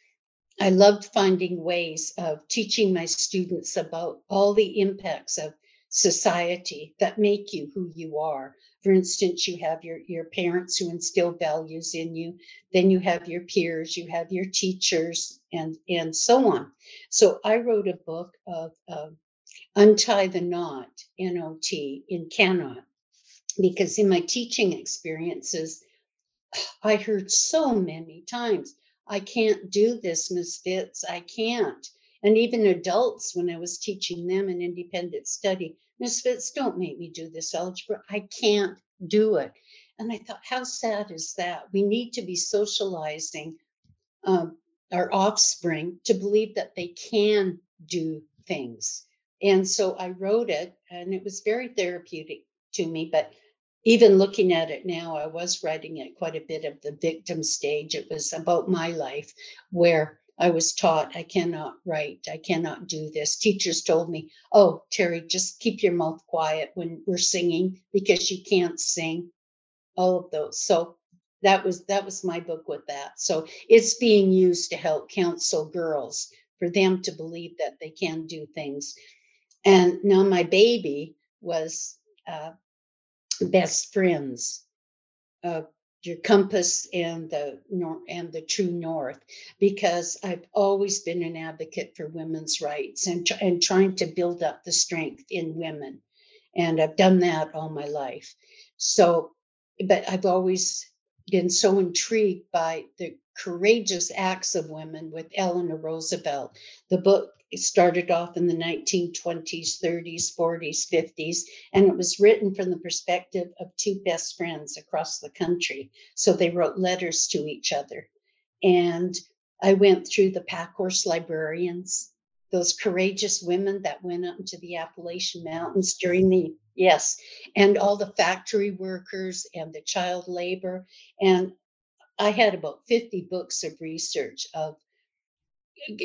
i 0.60 0.70
loved 0.70 1.04
finding 1.04 1.62
ways 1.62 2.14
of 2.16 2.48
teaching 2.48 2.94
my 2.94 3.04
students 3.04 3.76
about 3.76 4.20
all 4.30 4.54
the 4.54 4.80
impacts 4.80 5.36
of 5.36 5.52
society 5.94 6.92
that 6.98 7.18
make 7.18 7.52
you 7.52 7.70
who 7.72 7.88
you 7.94 8.18
are. 8.18 8.56
For 8.82 8.92
instance 8.92 9.46
you 9.46 9.58
have 9.58 9.84
your 9.84 9.98
your 10.08 10.24
parents 10.24 10.76
who 10.76 10.90
instill 10.90 11.30
values 11.30 11.94
in 11.94 12.16
you 12.16 12.36
then 12.72 12.90
you 12.90 12.98
have 12.98 13.28
your 13.28 13.42
peers 13.42 13.96
you 13.96 14.08
have 14.08 14.32
your 14.32 14.46
teachers 14.52 15.38
and 15.52 15.76
and 15.88 16.14
so 16.14 16.48
on. 16.52 16.72
So 17.10 17.38
i 17.44 17.58
wrote 17.58 17.86
a 17.86 17.94
book 17.94 18.36
of 18.48 18.72
uh, 18.88 19.10
untie 19.76 20.26
the 20.26 20.40
knot 20.40 20.90
not 21.16 21.72
in 22.08 22.28
cannot 22.28 22.84
because 23.60 23.96
in 23.96 24.08
my 24.08 24.20
teaching 24.20 24.72
experiences 24.72 25.80
i 26.82 26.96
heard 26.96 27.30
so 27.30 27.72
many 27.72 28.24
times 28.28 28.74
i 29.06 29.20
can't 29.20 29.70
do 29.70 30.00
this 30.00 30.32
miss 30.32 30.58
fitz 30.58 31.04
i 31.04 31.20
can't 31.20 31.88
and 32.24 32.36
even 32.36 32.66
adults 32.66 33.36
when 33.36 33.48
i 33.48 33.56
was 33.56 33.78
teaching 33.78 34.26
them 34.26 34.48
an 34.48 34.60
independent 34.60 35.28
study 35.28 35.76
Miss 36.00 36.20
Fitz, 36.20 36.50
don't 36.50 36.78
make 36.78 36.98
me 36.98 37.08
do 37.08 37.28
this 37.28 37.54
algebra. 37.54 38.02
I 38.10 38.20
can't 38.40 38.78
do 39.06 39.36
it. 39.36 39.52
And 39.98 40.10
I 40.12 40.18
thought, 40.18 40.40
how 40.42 40.64
sad 40.64 41.10
is 41.10 41.34
that? 41.34 41.72
We 41.72 41.82
need 41.82 42.12
to 42.14 42.22
be 42.22 42.36
socializing 42.36 43.56
um, 44.24 44.58
our 44.92 45.12
offspring 45.12 46.00
to 46.04 46.14
believe 46.14 46.56
that 46.56 46.74
they 46.74 46.88
can 46.88 47.60
do 47.86 48.22
things. 48.46 49.06
And 49.42 49.68
so 49.68 49.96
I 49.96 50.10
wrote 50.10 50.50
it, 50.50 50.74
and 50.90 51.14
it 51.14 51.22
was 51.22 51.40
very 51.40 51.68
therapeutic 51.68 52.44
to 52.74 52.86
me. 52.86 53.08
But 53.12 53.32
even 53.84 54.18
looking 54.18 54.52
at 54.52 54.70
it 54.70 54.86
now, 54.86 55.16
I 55.16 55.26
was 55.26 55.62
writing 55.62 56.00
at 56.00 56.16
quite 56.16 56.36
a 56.36 56.40
bit 56.40 56.64
of 56.64 56.80
the 56.80 56.92
victim 56.92 57.42
stage. 57.42 57.94
It 57.94 58.10
was 58.10 58.32
about 58.32 58.68
my 58.68 58.88
life 58.88 59.32
where 59.70 60.18
I 60.38 60.50
was 60.50 60.74
taught 60.74 61.16
I 61.16 61.22
cannot 61.22 61.76
write, 61.84 62.26
I 62.30 62.38
cannot 62.38 62.88
do 62.88 63.10
this. 63.10 63.36
Teachers 63.36 63.82
told 63.82 64.10
me, 64.10 64.30
"Oh, 64.52 64.84
Terri, 64.90 65.26
just 65.28 65.60
keep 65.60 65.82
your 65.82 65.92
mouth 65.92 66.26
quiet 66.26 66.72
when 66.74 67.02
we're 67.06 67.18
singing 67.18 67.80
because 67.92 68.30
you 68.30 68.42
can't 68.42 68.80
sing." 68.80 69.30
All 69.96 70.18
of 70.18 70.30
those. 70.30 70.60
So 70.60 70.96
that 71.42 71.64
was 71.64 71.84
that 71.86 72.04
was 72.04 72.24
my 72.24 72.40
book 72.40 72.68
with 72.68 72.86
that. 72.88 73.20
So 73.20 73.46
it's 73.68 73.94
being 73.96 74.32
used 74.32 74.70
to 74.70 74.76
help 74.76 75.10
counsel 75.10 75.66
girls 75.66 76.30
for 76.58 76.70
them 76.70 77.02
to 77.02 77.12
believe 77.12 77.58
that 77.58 77.78
they 77.80 77.90
can 77.90 78.26
do 78.26 78.46
things. 78.46 78.94
And 79.64 80.02
now 80.04 80.24
my 80.24 80.42
baby 80.44 81.16
was 81.40 81.98
uh, 82.26 82.52
best 83.40 83.92
friends. 83.92 84.64
Uh, 85.44 85.62
your 86.06 86.16
compass 86.16 86.86
and 86.92 87.30
the 87.30 87.60
and 88.08 88.32
the 88.32 88.42
true 88.42 88.70
north 88.70 89.20
because 89.58 90.18
I've 90.22 90.44
always 90.52 91.00
been 91.00 91.22
an 91.22 91.36
advocate 91.36 91.94
for 91.96 92.08
women's 92.08 92.60
rights 92.60 93.06
and 93.06 93.28
and 93.40 93.62
trying 93.62 93.96
to 93.96 94.06
build 94.06 94.42
up 94.42 94.64
the 94.64 94.72
strength 94.72 95.24
in 95.30 95.54
women. 95.54 96.00
And 96.56 96.80
I've 96.80 96.96
done 96.96 97.20
that 97.20 97.54
all 97.54 97.70
my 97.70 97.86
life. 97.86 98.34
So 98.76 99.32
but 99.86 100.08
I've 100.08 100.26
always 100.26 100.86
been 101.30 101.50
so 101.50 101.78
intrigued 101.78 102.50
by 102.52 102.84
the 102.98 103.16
courageous 103.36 104.12
acts 104.14 104.54
of 104.54 104.70
women 104.70 105.10
with 105.10 105.26
Eleanor 105.34 105.76
Roosevelt 105.76 106.56
the 106.90 106.98
book 106.98 107.30
it 107.54 107.60
started 107.60 108.10
off 108.10 108.36
in 108.36 108.48
the 108.48 108.52
1920s, 108.52 109.80
30s, 109.80 110.36
40s, 110.36 110.90
50s, 110.92 111.42
and 111.72 111.86
it 111.86 111.96
was 111.96 112.18
written 112.18 112.52
from 112.52 112.68
the 112.68 112.78
perspective 112.78 113.46
of 113.60 113.74
two 113.76 114.00
best 114.04 114.36
friends 114.36 114.76
across 114.76 115.20
the 115.20 115.30
country. 115.30 115.92
So 116.16 116.32
they 116.32 116.50
wrote 116.50 116.78
letters 116.78 117.28
to 117.28 117.38
each 117.46 117.72
other. 117.72 118.08
And 118.64 119.14
I 119.62 119.74
went 119.74 120.08
through 120.08 120.32
the 120.32 120.40
Packhorse 120.40 121.06
librarians, 121.06 122.10
those 122.50 122.72
courageous 122.72 123.40
women 123.40 123.82
that 123.82 124.02
went 124.02 124.26
up 124.26 124.40
into 124.40 124.58
the 124.58 124.74
Appalachian 124.74 125.44
Mountains 125.44 125.94
during 125.94 126.28
the, 126.28 126.56
yes, 126.74 127.16
and 127.54 127.78
all 127.78 127.96
the 127.96 128.12
factory 128.16 128.72
workers 128.72 129.46
and 129.54 129.72
the 129.72 129.82
child 129.82 130.24
labor. 130.26 130.86
And 131.20 131.52
I 132.18 132.30
had 132.30 132.54
about 132.54 132.80
50 132.88 133.28
books 133.30 133.62
of 133.62 133.80
research 133.80 134.48
of 134.54 134.74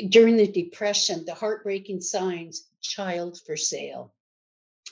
during 0.08 0.36
the 0.36 0.50
depression 0.50 1.24
the 1.24 1.34
heartbreaking 1.34 2.00
signs 2.00 2.66
child 2.80 3.40
for 3.46 3.56
sale. 3.56 4.12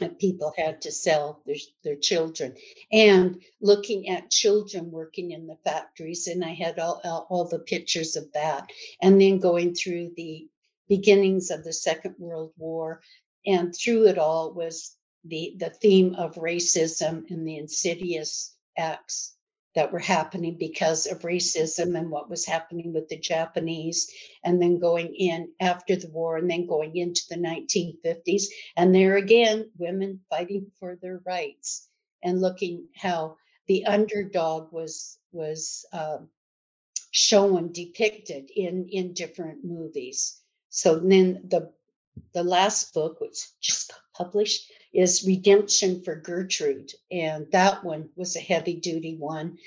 That 0.00 0.20
people 0.20 0.54
had 0.56 0.82
to 0.82 0.92
sell 0.92 1.42
their, 1.44 1.56
their 1.82 1.96
children. 1.96 2.54
And 2.92 3.42
looking 3.60 4.08
at 4.08 4.30
children 4.30 4.92
working 4.92 5.32
in 5.32 5.48
the 5.48 5.58
factories 5.64 6.28
and 6.28 6.44
i 6.44 6.50
had 6.50 6.78
all, 6.78 7.00
all, 7.02 7.26
all 7.28 7.44
the 7.48 7.58
pictures 7.58 8.14
of 8.14 8.32
that. 8.32 8.70
And 9.02 9.20
then 9.20 9.40
going 9.40 9.74
through 9.74 10.12
the 10.16 10.46
beginnings 10.88 11.50
of 11.50 11.64
the 11.64 11.72
second 11.72 12.14
world 12.18 12.52
war. 12.56 13.02
And 13.44 13.74
through 13.74 14.06
it 14.06 14.18
all 14.18 14.52
was 14.52 14.96
the 15.24 15.54
the 15.58 15.70
theme 15.70 16.14
of 16.14 16.36
racism 16.36 17.28
and 17.30 17.46
the 17.46 17.56
insidious 17.56 18.54
acts 18.76 19.34
that 19.78 19.92
were 19.92 20.00
happening 20.00 20.56
because 20.58 21.06
of 21.06 21.20
racism 21.20 21.96
and 21.96 22.10
what 22.10 22.28
was 22.28 22.44
happening 22.44 22.92
with 22.92 23.08
the 23.08 23.16
Japanese, 23.16 24.12
and 24.42 24.60
then 24.60 24.80
going 24.80 25.14
in 25.14 25.52
after 25.60 25.94
the 25.94 26.10
war, 26.10 26.36
and 26.36 26.50
then 26.50 26.66
going 26.66 26.96
into 26.96 27.22
the 27.30 27.36
1950s. 27.36 28.46
And 28.76 28.92
there 28.92 29.16
again, 29.16 29.70
women 29.78 30.18
fighting 30.28 30.66
for 30.80 30.96
their 30.96 31.22
rights 31.24 31.88
and 32.24 32.40
looking 32.40 32.88
how 32.96 33.36
the 33.68 33.86
underdog 33.86 34.72
was 34.72 35.16
was 35.30 35.86
uh, 35.92 36.18
shown 37.12 37.70
depicted 37.70 38.50
in 38.50 38.88
in 38.90 39.12
different 39.12 39.64
movies. 39.64 40.40
So 40.70 40.98
then 40.98 41.44
the 41.48 41.72
the 42.32 42.42
last 42.42 42.92
book, 42.94 43.20
which 43.20 43.46
just 43.60 43.92
got 43.92 44.00
published, 44.24 44.72
is 44.98 45.24
Redemption 45.24 46.02
for 46.02 46.16
Gertrude. 46.16 46.92
And 47.12 47.46
that 47.52 47.84
one 47.84 48.08
was 48.16 48.34
a 48.34 48.40
heavy 48.40 48.74
duty 48.74 49.14
one. 49.16 49.58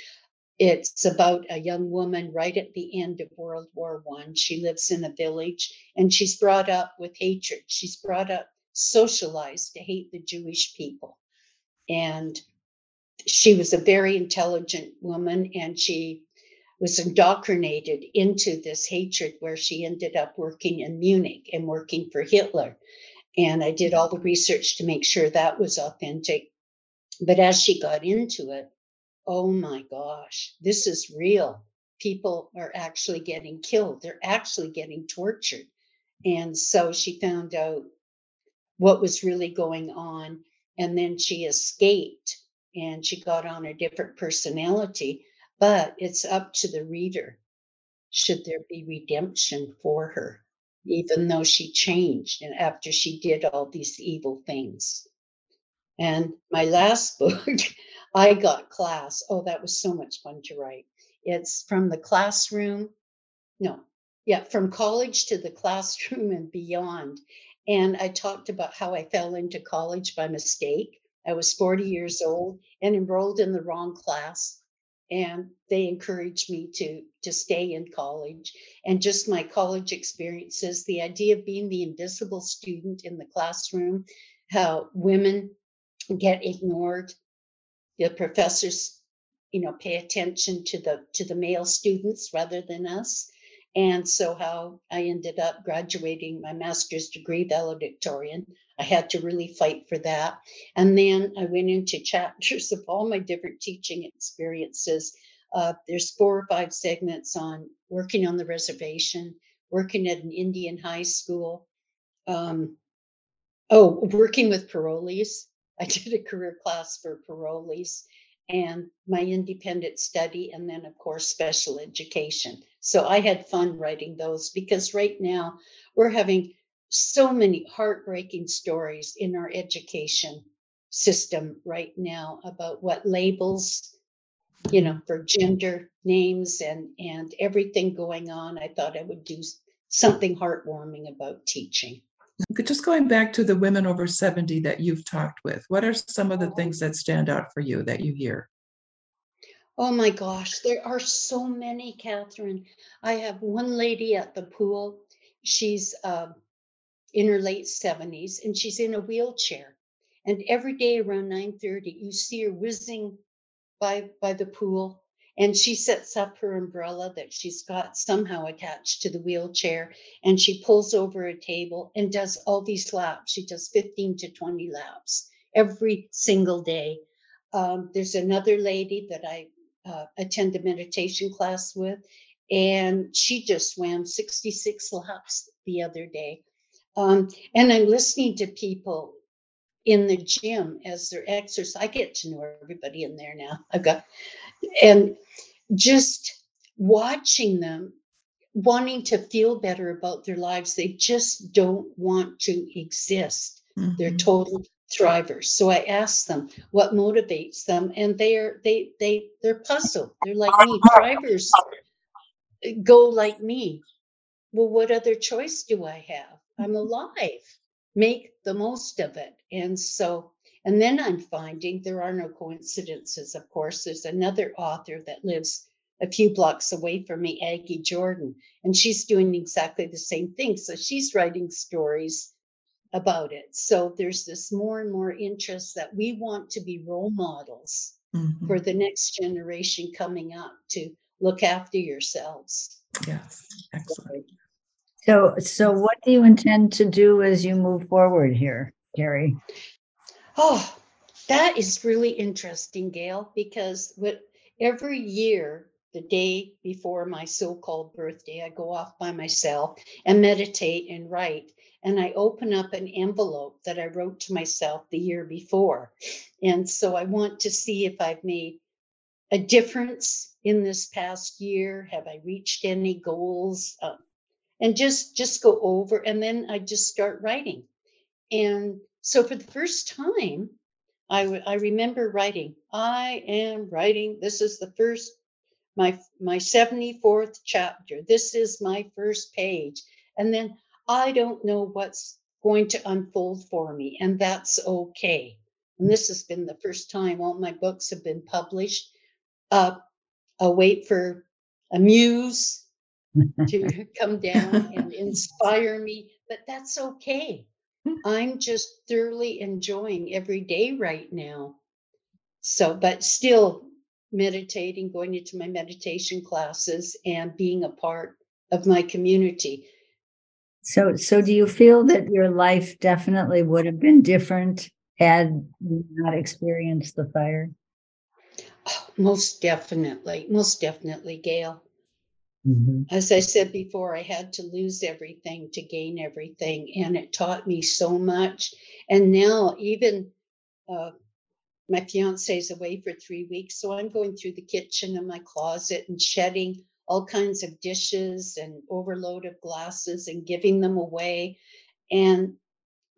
It's 0.60 1.06
about 1.06 1.46
a 1.50 1.58
young 1.58 1.90
woman 1.90 2.34
right 2.34 2.56
at 2.58 2.74
the 2.74 3.02
end 3.02 3.22
of 3.22 3.30
World 3.38 3.68
War 3.74 4.02
One. 4.04 4.36
She 4.36 4.62
lives 4.62 4.92
in 4.92 5.06
a 5.06 5.16
village 5.16 5.74
and 5.96 6.12
she's 6.12 6.38
brought 6.38 6.70
up 6.70 6.96
with 7.00 7.16
hatred. 7.16 7.62
She's 7.68 7.96
brought 7.96 8.30
up 8.30 8.48
socialized 8.74 9.74
to 9.74 9.80
hate 9.80 10.12
the 10.12 10.20
Jewish 10.20 10.76
people. 10.76 11.18
And 11.88 12.40
she 13.26 13.56
was 13.56 13.72
a 13.72 13.78
very 13.78 14.18
intelligent 14.18 14.96
woman 15.02 15.52
and 15.56 15.80
she 15.80 16.24
was 16.82 17.00
indoctrinated 17.00 18.04
into 18.14 18.60
this 18.62 18.86
hatred 18.86 19.36
where 19.40 19.56
she 19.56 19.86
ended 19.86 20.18
up 20.18 20.38
working 20.38 20.82
in 20.82 21.00
Munich 21.00 21.50
and 21.54 21.68
working 21.68 22.10
for 22.12 22.22
Hitler. 22.22 22.78
And 23.38 23.64
I 23.64 23.72
did 23.72 23.94
all 23.94 24.10
the 24.10 24.20
research 24.20 24.78
to 24.78 24.86
make 24.86 25.06
sure 25.06 25.30
that 25.30 25.60
was 25.60 25.78
authentic. 25.80 26.52
But 27.22 27.40
as 27.40 27.62
she 27.62 27.80
got 27.82 28.04
into 28.06 28.52
it, 28.52 28.70
oh 29.28 29.52
my 29.52 29.84
gosh, 29.90 30.56
this 30.62 30.88
is 30.88 31.12
real. 31.16 31.64
people 32.00 32.52
are 32.58 32.72
actually 32.76 33.20
getting 33.22 33.62
killed, 33.62 34.02
they're 34.02 34.20
actually 34.24 34.70
getting 34.72 35.08
tortured. 35.08 35.68
And 36.26 36.58
so 36.58 36.92
she 36.94 37.20
found 37.20 37.56
out 37.56 37.84
what 38.78 39.02
was 39.02 39.24
really 39.24 39.50
going 39.50 39.92
on. 39.92 40.42
And 40.80 40.98
then 40.98 41.18
she 41.18 41.46
escaped 41.46 42.38
and 42.76 43.06
she 43.06 43.22
got 43.22 43.46
on 43.46 43.66
a 43.66 43.74
different 43.74 44.18
personality. 44.18 45.26
But 45.60 45.96
it's 46.00 46.26
up 46.26 46.54
to 46.56 46.70
the 46.72 46.84
reader 46.86 47.38
should 48.12 48.46
there 48.46 48.62
be 48.70 48.86
redemption 48.86 49.76
for 49.84 50.10
her, 50.10 50.41
even 50.86 51.28
though 51.28 51.44
she 51.44 51.72
changed 51.72 52.42
and 52.42 52.54
after 52.56 52.92
she 52.92 53.20
did 53.20 53.46
all 53.46 53.66
these 53.66 54.00
evil 54.00 54.42
things. 54.46 55.08
And 56.00 56.34
my 56.52 56.66
last 56.66 57.20
book, 57.20 57.48
I 58.16 58.34
got 58.34 58.70
class. 58.70 59.24
Oh, 59.30 59.44
that 59.44 59.62
was 59.62 59.80
so 59.80 59.94
much 59.94 60.22
fun 60.22 60.42
to 60.46 60.58
write. 60.58 60.86
It's 61.24 61.64
from 61.68 61.90
the 61.90 61.98
classroom. 61.98 62.90
No, 63.60 63.82
yeah, 64.26 64.44
from 64.44 64.72
college 64.72 65.28
to 65.28 65.38
the 65.38 65.52
classroom 65.52 66.32
and 66.32 66.52
beyond. 66.52 67.20
And 67.68 67.98
I 67.98 68.08
talked 68.10 68.50
about 68.50 68.74
how 68.74 68.96
I 68.96 69.06
fell 69.06 69.36
into 69.36 69.60
college 69.60 70.16
by 70.16 70.28
mistake. 70.28 71.00
I 71.28 71.34
was 71.34 71.54
40 71.54 71.84
years 71.84 72.22
old 72.22 72.60
and 72.82 72.96
enrolled 72.96 73.40
in 73.40 73.52
the 73.52 73.62
wrong 73.62 73.96
class. 73.96 74.61
And 75.12 75.50
they 75.70 75.88
encouraged 75.90 76.50
me 76.50 76.70
to, 76.76 77.04
to 77.24 77.34
stay 77.34 77.74
in 77.74 77.92
college 77.94 78.54
and 78.86 79.02
just 79.02 79.28
my 79.28 79.44
college 79.44 79.92
experiences, 79.92 80.86
the 80.86 81.02
idea 81.02 81.38
of 81.38 81.46
being 81.46 81.68
the 81.68 81.84
invisible 81.84 82.40
student 82.40 83.04
in 83.04 83.18
the 83.18 83.26
classroom, 83.26 84.06
how 84.50 84.90
women 84.94 85.52
get 86.18 86.46
ignored. 86.46 87.14
The 88.00 88.10
professors, 88.10 89.00
you 89.52 89.62
know, 89.62 89.74
pay 89.74 89.98
attention 89.98 90.64
to 90.66 90.80
the 90.80 91.06
to 91.14 91.26
the 91.26 91.36
male 91.36 91.66
students 91.66 92.32
rather 92.34 92.62
than 92.62 92.88
us. 92.88 93.30
And 93.76 94.08
so 94.08 94.36
how 94.36 94.82
I 94.92 95.04
ended 95.04 95.40
up 95.40 95.64
graduating 95.64 96.42
my 96.42 96.54
master's 96.54 97.10
degree 97.10 97.46
valedictorian. 97.46 98.46
I 98.78 98.84
had 98.84 99.10
to 99.12 99.22
really 99.22 99.56
fight 99.60 99.88
for 99.88 99.98
that. 100.00 100.40
And 100.76 100.98
then 100.98 101.34
I 101.38 101.46
went 101.46 101.70
into 101.70 102.00
chapters 102.04 102.72
of 102.72 102.84
all 102.88 103.08
my 103.08 103.20
different 103.20 103.62
teaching 103.62 104.04
experiences. 104.04 105.16
Uh, 105.54 105.74
there's 105.88 106.12
four 106.12 106.38
or 106.38 106.48
five 106.50 106.74
segments 106.74 107.36
on 107.36 107.70
working 107.90 108.28
on 108.28 108.38
the 108.38 108.46
reservation, 108.46 109.36
working 109.70 110.08
at 110.08 110.24
an 110.24 110.32
Indian 110.32 110.78
high 110.78 111.04
school, 111.04 111.68
um, 112.28 112.78
oh, 113.70 114.00
working 114.12 114.50
with 114.50 114.70
parolees, 114.70 115.46
I 115.80 115.86
did 115.86 116.14
a 116.14 116.20
career 116.20 116.58
class 116.64 117.00
for 117.02 117.22
parolees 117.28 118.04
and 118.50 118.90
my 119.08 119.22
independent 119.22 119.98
study, 119.98 120.52
and 120.54 120.70
then, 120.70 120.86
of 120.86 120.98
course, 120.98 121.28
special 121.28 121.80
education. 121.80 122.62
So 122.82 123.08
I 123.08 123.20
had 123.20 123.48
fun 123.48 123.78
writing 123.78 124.18
those 124.18 124.50
because 124.50 124.94
right 124.94 125.16
now 125.22 125.60
we're 125.96 126.10
having 126.10 126.54
so 126.90 127.32
many 127.32 127.66
heartbreaking 127.72 128.48
stories 128.48 129.16
in 129.18 129.36
our 129.36 129.50
education 129.54 130.44
system 130.90 131.56
right 131.64 131.94
now 131.96 132.40
about 132.44 132.84
what 132.84 133.06
labels 133.06 133.96
you 134.72 134.82
know 134.82 134.92
mm-hmm. 134.92 135.06
for 135.08 135.24
gender 135.24 135.90
names 136.04 136.62
and 136.62 136.90
and 137.00 137.34
everything 137.40 137.96
going 137.96 138.30
on. 138.30 138.58
I 138.58 138.68
thought 138.68 138.98
i 138.98 139.04
would 139.04 139.24
do 139.24 139.42
something 139.88 140.38
heartwarming 140.38 141.10
about 141.10 141.46
teaching. 141.46 142.02
Just 142.64 142.86
going 142.86 143.08
back 143.08 143.32
to 143.34 143.44
the 143.44 143.56
women 143.56 143.86
over 143.86 144.08
70 144.08 144.62
that 144.62 144.80
you've 144.80 145.06
talked 145.06 145.42
with, 145.44 145.64
what 145.68 145.86
are 145.86 145.94
some 145.94 146.32
of 146.32 146.40
the 146.40 146.48
uh-huh. 146.48 146.56
things 146.56 146.80
that 146.80 146.96
stand 146.96 147.30
out 147.30 147.54
for 147.54 147.60
you 147.60 147.84
that 147.84 148.00
you 148.00 148.14
hear? 148.14 148.50
Oh 149.84 149.92
my 149.92 150.12
gosh, 150.12 150.60
there 150.60 150.86
are 150.86 151.00
so 151.00 151.48
many, 151.48 151.94
Catherine. 151.94 152.66
I 153.02 153.14
have 153.14 153.42
one 153.42 153.72
lady 153.72 154.16
at 154.16 154.36
the 154.36 154.44
pool. 154.44 155.00
She's 155.44 155.96
uh, 156.04 156.28
in 157.14 157.28
her 157.28 157.40
late 157.40 157.66
70s 157.66 158.46
and 158.46 158.56
she's 158.56 158.80
in 158.80 158.94
a 158.94 159.02
wheelchair. 159.02 159.76
And 160.28 160.44
every 160.48 160.78
day 160.78 161.00
around 161.00 161.30
9:30, 161.30 161.96
you 162.00 162.12
see 162.12 162.44
her 162.44 162.54
whizzing 162.54 163.18
by 163.80 164.10
by 164.22 164.34
the 164.34 164.46
pool 164.46 165.04
and 165.38 165.58
she 165.58 165.76
sets 165.76 166.18
up 166.18 166.38
her 166.40 166.58
umbrella 166.58 167.14
that 167.16 167.34
she's 167.34 167.64
got 167.64 167.98
somehow 167.98 168.46
attached 168.48 169.02
to 169.04 169.10
the 169.10 169.22
wheelchair 169.22 169.94
and 170.24 170.40
she 170.40 170.64
pulls 170.64 170.94
over 170.94 171.28
a 171.28 171.38
table 171.40 171.92
and 171.96 172.12
does 172.12 172.38
all 172.48 172.62
these 172.62 172.94
laps 172.94 173.34
she 173.34 173.46
does 173.46 173.70
15 173.70 174.18
to 174.18 174.32
20 174.32 174.72
laps 174.72 175.30
every 175.56 176.10
single 176.12 176.62
day 176.62 177.00
um, 177.54 177.90
there's 177.94 178.16
another 178.16 178.58
lady 178.58 179.08
that 179.10 179.24
i 179.28 179.48
uh, 179.86 180.06
attend 180.18 180.56
a 180.56 180.62
meditation 180.64 181.32
class 181.34 181.76
with 181.76 182.00
and 182.52 183.16
she 183.16 183.44
just 183.44 183.74
swam 183.74 184.06
66 184.06 184.94
laps 184.94 185.50
the 185.66 185.82
other 185.82 186.06
day 186.06 186.42
um, 186.98 187.30
and 187.56 187.72
i'm 187.72 187.88
listening 187.88 188.36
to 188.36 188.48
people 188.48 189.14
in 189.86 190.08
the 190.08 190.18
gym 190.18 190.80
as 190.86 191.10
they're 191.10 191.24
exercise 191.28 191.82
i 191.82 191.88
get 191.88 192.14
to 192.14 192.30
know 192.30 192.46
everybody 192.62 193.04
in 193.04 193.16
there 193.16 193.36
now 193.36 193.60
i've 193.72 193.84
got 193.84 194.04
and 194.84 195.16
just 195.74 196.44
watching 196.78 197.60
them 197.60 197.94
wanting 198.54 199.02
to 199.02 199.18
feel 199.18 199.60
better 199.60 199.92
about 199.92 200.26
their 200.26 200.36
lives 200.36 200.76
they 200.76 200.90
just 200.90 201.54
don't 201.54 201.88
want 201.98 202.38
to 202.40 202.80
exist 202.80 203.62
mm-hmm. 203.78 203.92
they're 203.98 204.12
total 204.12 204.64
thrivers. 204.92 205.46
So 205.46 205.70
i 205.70 205.80
ask 205.84 206.28
them 206.28 206.50
what 206.72 206.94
motivates 206.94 207.66
them 207.66 207.92
and 207.96 208.18
they're 208.18 208.60
they 208.64 208.92
they 209.00 209.28
they're 209.42 209.60
puzzled. 209.60 210.12
They're 210.24 210.36
like 210.36 210.54
me 210.66 210.80
thrivers 210.90 211.50
go 212.84 213.06
like 213.06 213.42
me. 213.42 213.82
Well 214.52 214.70
what 214.70 214.92
other 214.92 215.16
choice 215.16 215.64
do 215.64 215.86
i 215.86 216.06
have? 216.08 216.38
I'm 216.60 216.76
alive. 216.76 217.46
Make 217.96 218.34
the 218.44 218.54
most 218.54 219.00
of 219.00 219.18
it. 219.18 219.36
And 219.52 219.80
so 219.80 220.32
and 220.64 220.80
then 220.82 221.00
I'm 221.00 221.20
finding 221.20 221.82
there 221.82 222.04
are 222.04 222.14
no 222.14 222.30
coincidences, 222.30 223.34
of 223.34 223.50
course. 223.50 223.84
There's 223.84 224.06
another 224.06 224.54
author 224.58 225.02
that 225.08 225.26
lives 225.26 225.68
a 226.02 226.12
few 226.12 226.34
blocks 226.34 226.72
away 226.72 227.04
from 227.04 227.22
me, 227.22 227.42
Aggie 227.42 227.80
Jordan, 227.80 228.36
and 228.64 228.76
she's 228.76 229.06
doing 229.06 229.34
exactly 229.36 229.86
the 229.88 229.98
same 229.98 230.34
thing. 230.34 230.58
So 230.58 230.76
she's 230.76 231.16
writing 231.16 231.50
stories 231.50 232.34
about 232.94 233.32
it. 233.32 233.56
So 233.56 233.94
there's 233.98 234.26
this 234.26 234.52
more 234.52 234.82
and 234.82 234.92
more 234.92 235.12
interest 235.12 235.76
that 235.76 235.96
we 235.96 236.14
want 236.14 236.50
to 236.52 236.62
be 236.62 236.84
role 236.86 237.12
models 237.12 237.94
mm-hmm. 238.16 238.48
for 238.48 238.60
the 238.60 238.74
next 238.74 239.12
generation 239.22 239.92
coming 239.98 240.34
up 240.34 240.54
to 240.70 240.90
look 241.20 241.44
after 241.44 241.78
yourselves. 241.78 242.82
Yes, 243.08 243.48
excellent. 243.74 244.26
So, 245.04 245.36
so 245.40 245.72
what 245.72 245.98
do 246.04 246.12
you 246.12 246.24
intend 246.24 246.74
to 246.74 246.86
do 246.86 247.24
as 247.24 247.44
you 247.44 247.56
move 247.56 247.88
forward 247.88 248.36
here, 248.36 248.74
Gary? 248.96 249.36
Oh, 250.38 250.76
that 251.28 251.58
is 251.58 251.84
really 251.84 252.12
interesting, 252.12 252.92
Gail, 252.92 253.32
because 253.36 253.94
with 253.98 254.20
every 254.60 255.00
year, 255.00 255.68
the 255.94 256.02
day 256.02 256.54
before 256.64 257.06
my 257.06 257.26
so 257.26 257.56
called 257.56 257.94
birthday, 257.94 258.44
I 258.46 258.50
go 258.50 258.72
off 258.72 258.98
by 258.98 259.12
myself 259.12 259.80
and 260.06 260.22
meditate 260.22 260.90
and 260.90 261.10
write. 261.10 261.52
And 261.84 262.00
I 262.00 262.14
open 262.16 262.54
up 262.54 262.74
an 262.74 262.88
envelope 262.88 263.60
that 263.66 263.80
I 263.80 263.88
wrote 263.88 264.22
to 264.22 264.34
myself 264.34 264.84
the 264.90 265.00
year 265.00 265.26
before. 265.26 265.92
And 266.44 266.70
so 266.70 266.96
I 266.96 267.06
want 267.06 267.42
to 267.42 267.52
see 267.52 267.86
if 267.86 268.00
I've 268.00 268.24
made 268.24 268.60
a 269.32 269.40
difference 269.40 270.36
in 270.44 270.64
this 270.64 270.88
past 270.88 271.42
year. 271.42 271.88
Have 271.92 272.08
I 272.08 272.22
reached 272.24 272.66
any 272.66 272.96
goals? 272.96 273.78
Uh, 273.82 273.96
and 274.60 274.78
just 274.78 275.18
just 275.18 275.42
go 275.42 275.60
over 275.62 275.98
and 275.98 276.22
then 276.22 276.48
I 276.50 276.60
just 276.60 276.88
start 276.88 277.22
writing. 277.22 277.64
And 278.32 278.80
so 279.02 279.24
for 279.24 279.36
the 279.36 279.52
first 279.52 279.96
time, 279.96 280.50
I, 281.10 281.24
w- 281.24 281.44
I 281.46 281.56
remember 281.56 282.10
writing, 282.10 282.56
I 282.72 283.24
am 283.28 283.70
writing, 283.70 284.20
this 284.22 284.40
is 284.40 284.60
the 284.60 284.72
first, 284.78 285.12
my, 285.76 286.00
my 286.22 286.38
74th 286.38 287.40
chapter. 287.44 288.02
This 288.08 288.34
is 288.34 288.62
my 288.62 288.90
first 288.96 289.34
page. 289.34 289.82
And 290.18 290.34
then 290.34 290.58
I 290.88 291.12
don't 291.12 291.44
know 291.46 291.66
what's 291.66 292.18
going 292.44 292.68
to 292.70 292.90
unfold 292.90 293.48
for 293.50 293.74
me, 293.74 293.98
and 294.02 294.20
that's 294.20 294.60
okay. 294.66 295.38
And 295.80 295.90
this 295.90 296.08
has 296.10 296.24
been 296.24 296.46
the 296.46 296.58
first 296.62 296.92
time 296.92 297.22
all 297.22 297.34
my 297.34 297.52
books 297.52 297.90
have 297.90 298.04
been 298.04 298.22
published. 298.22 298.90
Uh, 299.50 299.76
I'll 300.40 300.56
wait 300.56 300.88
for 300.88 301.26
a 301.72 301.80
muse 301.80 302.66
to 303.48 303.86
come 304.00 304.20
down 304.20 304.74
and 304.76 304.94
inspire 304.94 305.80
me, 305.80 306.12
but 306.28 306.40
that's 306.48 306.78
okay. 306.78 307.46
I'm 308.06 308.40
just 308.40 308.68
thoroughly 308.88 309.42
enjoying 309.42 310.14
every 310.14 310.42
day 310.42 310.74
right 310.74 311.12
now. 311.12 311.56
So, 312.42 312.74
but 312.74 313.04
still 313.04 313.66
meditating, 314.12 314.92
going 314.92 315.16
into 315.16 315.38
my 315.38 315.48
meditation 315.48 316.24
classes 316.24 316.98
and 317.06 317.36
being 317.38 317.64
a 317.64 317.70
part 317.70 318.18
of 318.52 318.66
my 318.66 318.82
community. 318.82 319.66
So, 320.62 320.96
so 320.96 321.22
do 321.22 321.34
you 321.34 321.48
feel 321.48 321.84
that 321.86 322.10
your 322.10 322.30
life 322.30 322.80
definitely 322.80 323.42
would 323.42 323.66
have 323.66 323.80
been 323.80 324.02
different 324.02 324.70
had 325.00 325.48
you 325.60 325.86
not 325.92 326.14
experienced 326.14 326.96
the 326.96 327.10
fire? 327.12 327.50
Oh, 328.68 328.88
most 328.98 329.42
definitely, 329.42 330.28
most 330.30 330.62
definitely, 330.62 331.18
Gail. 331.18 331.64
Mm-hmm. 332.48 332.84
As 332.96 333.12
I 333.12 333.20
said 333.20 333.52
before, 333.52 333.96
I 333.96 334.02
had 334.02 334.34
to 334.34 334.44
lose 334.44 334.84
everything 334.84 335.50
to 335.54 335.62
gain 335.62 336.00
everything, 336.00 336.72
and 336.76 336.96
it 336.96 337.14
taught 337.14 337.48
me 337.48 337.62
so 337.62 337.98
much. 337.98 338.54
And 338.90 339.12
now, 339.12 339.56
even 339.60 340.12
uh, 340.70 340.92
my 341.70 341.82
fiance 341.82 342.38
is 342.38 342.52
away 342.52 342.82
for 342.82 342.94
three 342.94 343.28
weeks, 343.30 343.60
so 343.60 343.74
I'm 343.74 343.90
going 343.90 344.16
through 344.16 344.34
the 344.34 344.42
kitchen 344.42 344.98
and 344.98 345.08
my 345.08 345.22
closet 345.24 345.86
and 345.88 346.02
shedding 346.02 346.64
all 346.92 347.06
kinds 347.06 347.42
of 347.42 347.58
dishes 347.62 348.38
and 348.38 348.62
overload 348.70 349.24
of 349.24 349.40
glasses 349.40 350.10
and 350.10 350.28
giving 350.28 350.60
them 350.60 350.76
away 350.76 351.38
and 351.90 352.34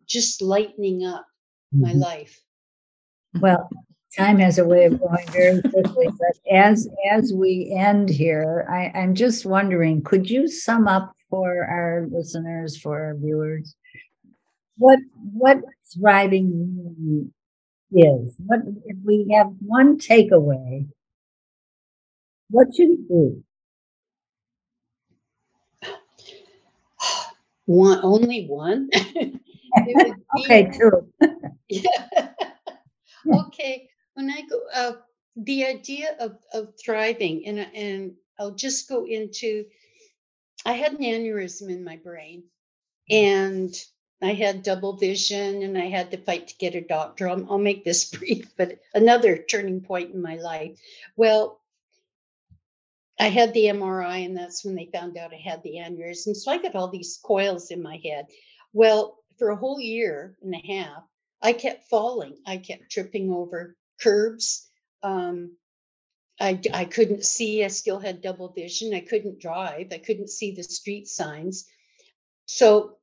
just 0.08 0.42
lightening 0.42 1.06
up 1.06 1.24
mm-hmm. 1.72 1.82
my 1.82 1.92
life. 1.92 2.42
Well, 3.38 3.68
time 4.16 4.40
has 4.40 4.58
a 4.58 4.64
way 4.64 4.86
of 4.86 4.98
going 4.98 5.28
very 5.30 5.62
quickly, 5.62 6.08
but 6.08 6.52
as 6.52 6.88
as 7.12 7.32
we 7.32 7.72
end 7.72 8.08
here, 8.08 8.66
I, 8.68 8.90
I'm 8.98 9.14
just 9.14 9.46
wondering, 9.46 10.02
could 10.02 10.28
you 10.28 10.48
sum 10.48 10.88
up 10.88 11.12
for 11.30 11.64
our 11.64 12.08
listeners, 12.10 12.76
for 12.76 13.00
our 13.00 13.14
viewers, 13.14 13.76
what 14.76 14.98
what 15.32 15.58
thriving 15.94 17.32
is? 17.92 18.34
What 18.38 18.60
if 18.86 18.96
we 19.04 19.28
have 19.32 19.52
one 19.60 19.98
takeaway? 19.98 20.88
What 22.50 22.74
should 22.74 22.90
it 22.90 23.08
be? 23.08 23.44
One, 27.66 28.00
only 28.02 28.46
one. 28.46 28.90
okay, 30.40 30.70
true. 30.76 31.08
yeah. 31.68 32.30
okay. 33.48 33.88
When 34.14 34.30
I 34.30 34.42
go, 34.50 34.60
uh, 34.74 34.92
the 35.36 35.66
idea 35.66 36.16
of 36.20 36.38
of 36.52 36.74
thriving, 36.84 37.46
and 37.46 37.58
and 37.60 38.14
I'll 38.38 38.54
just 38.54 38.88
go 38.88 39.06
into. 39.06 39.66
I 40.66 40.72
had 40.74 40.92
an 40.92 41.00
aneurysm 41.00 41.70
in 41.70 41.84
my 41.84 41.96
brain, 41.96 42.44
and 43.10 43.74
I 44.22 44.34
had 44.34 44.62
double 44.64 44.96
vision, 44.96 45.62
and 45.62 45.78
I 45.78 45.86
had 45.88 46.12
to 46.12 46.18
fight 46.18 46.48
to 46.48 46.56
get 46.58 46.74
a 46.76 46.82
doctor. 46.82 47.28
I'll, 47.28 47.46
I'll 47.50 47.58
make 47.58 47.84
this 47.84 48.10
brief, 48.10 48.56
but 48.56 48.80
another 48.94 49.38
turning 49.38 49.82
point 49.82 50.14
in 50.14 50.22
my 50.22 50.36
life. 50.36 50.78
Well, 51.16 51.60
I 53.18 53.28
had 53.28 53.54
the 53.54 53.66
MRI, 53.66 54.24
and 54.24 54.36
that's 54.36 54.64
when 54.64 54.74
they 54.74 54.90
found 54.92 55.16
out 55.16 55.32
I 55.32 55.36
had 55.36 55.62
the 55.62 55.76
aneurysm. 55.76 56.34
So 56.34 56.50
I 56.50 56.58
got 56.58 56.74
all 56.74 56.88
these 56.88 57.20
coils 57.22 57.70
in 57.70 57.82
my 57.82 58.00
head. 58.04 58.26
Well, 58.72 59.18
for 59.38 59.50
a 59.50 59.56
whole 59.56 59.80
year 59.80 60.36
and 60.42 60.54
a 60.54 60.66
half, 60.66 61.02
I 61.40 61.52
kept 61.52 61.88
falling. 61.88 62.36
I 62.46 62.56
kept 62.56 62.90
tripping 62.90 63.32
over 63.32 63.76
curbs. 64.00 64.68
Um, 65.02 65.56
I, 66.40 66.60
I 66.72 66.84
couldn't 66.84 67.24
see. 67.24 67.64
I 67.64 67.68
still 67.68 68.00
had 68.00 68.20
double 68.20 68.48
vision. 68.48 68.94
I 68.94 69.00
couldn't 69.00 69.40
drive. 69.40 69.92
I 69.92 69.98
couldn't 69.98 70.30
see 70.30 70.52
the 70.52 70.64
street 70.64 71.06
signs. 71.06 71.68
So 72.46 72.96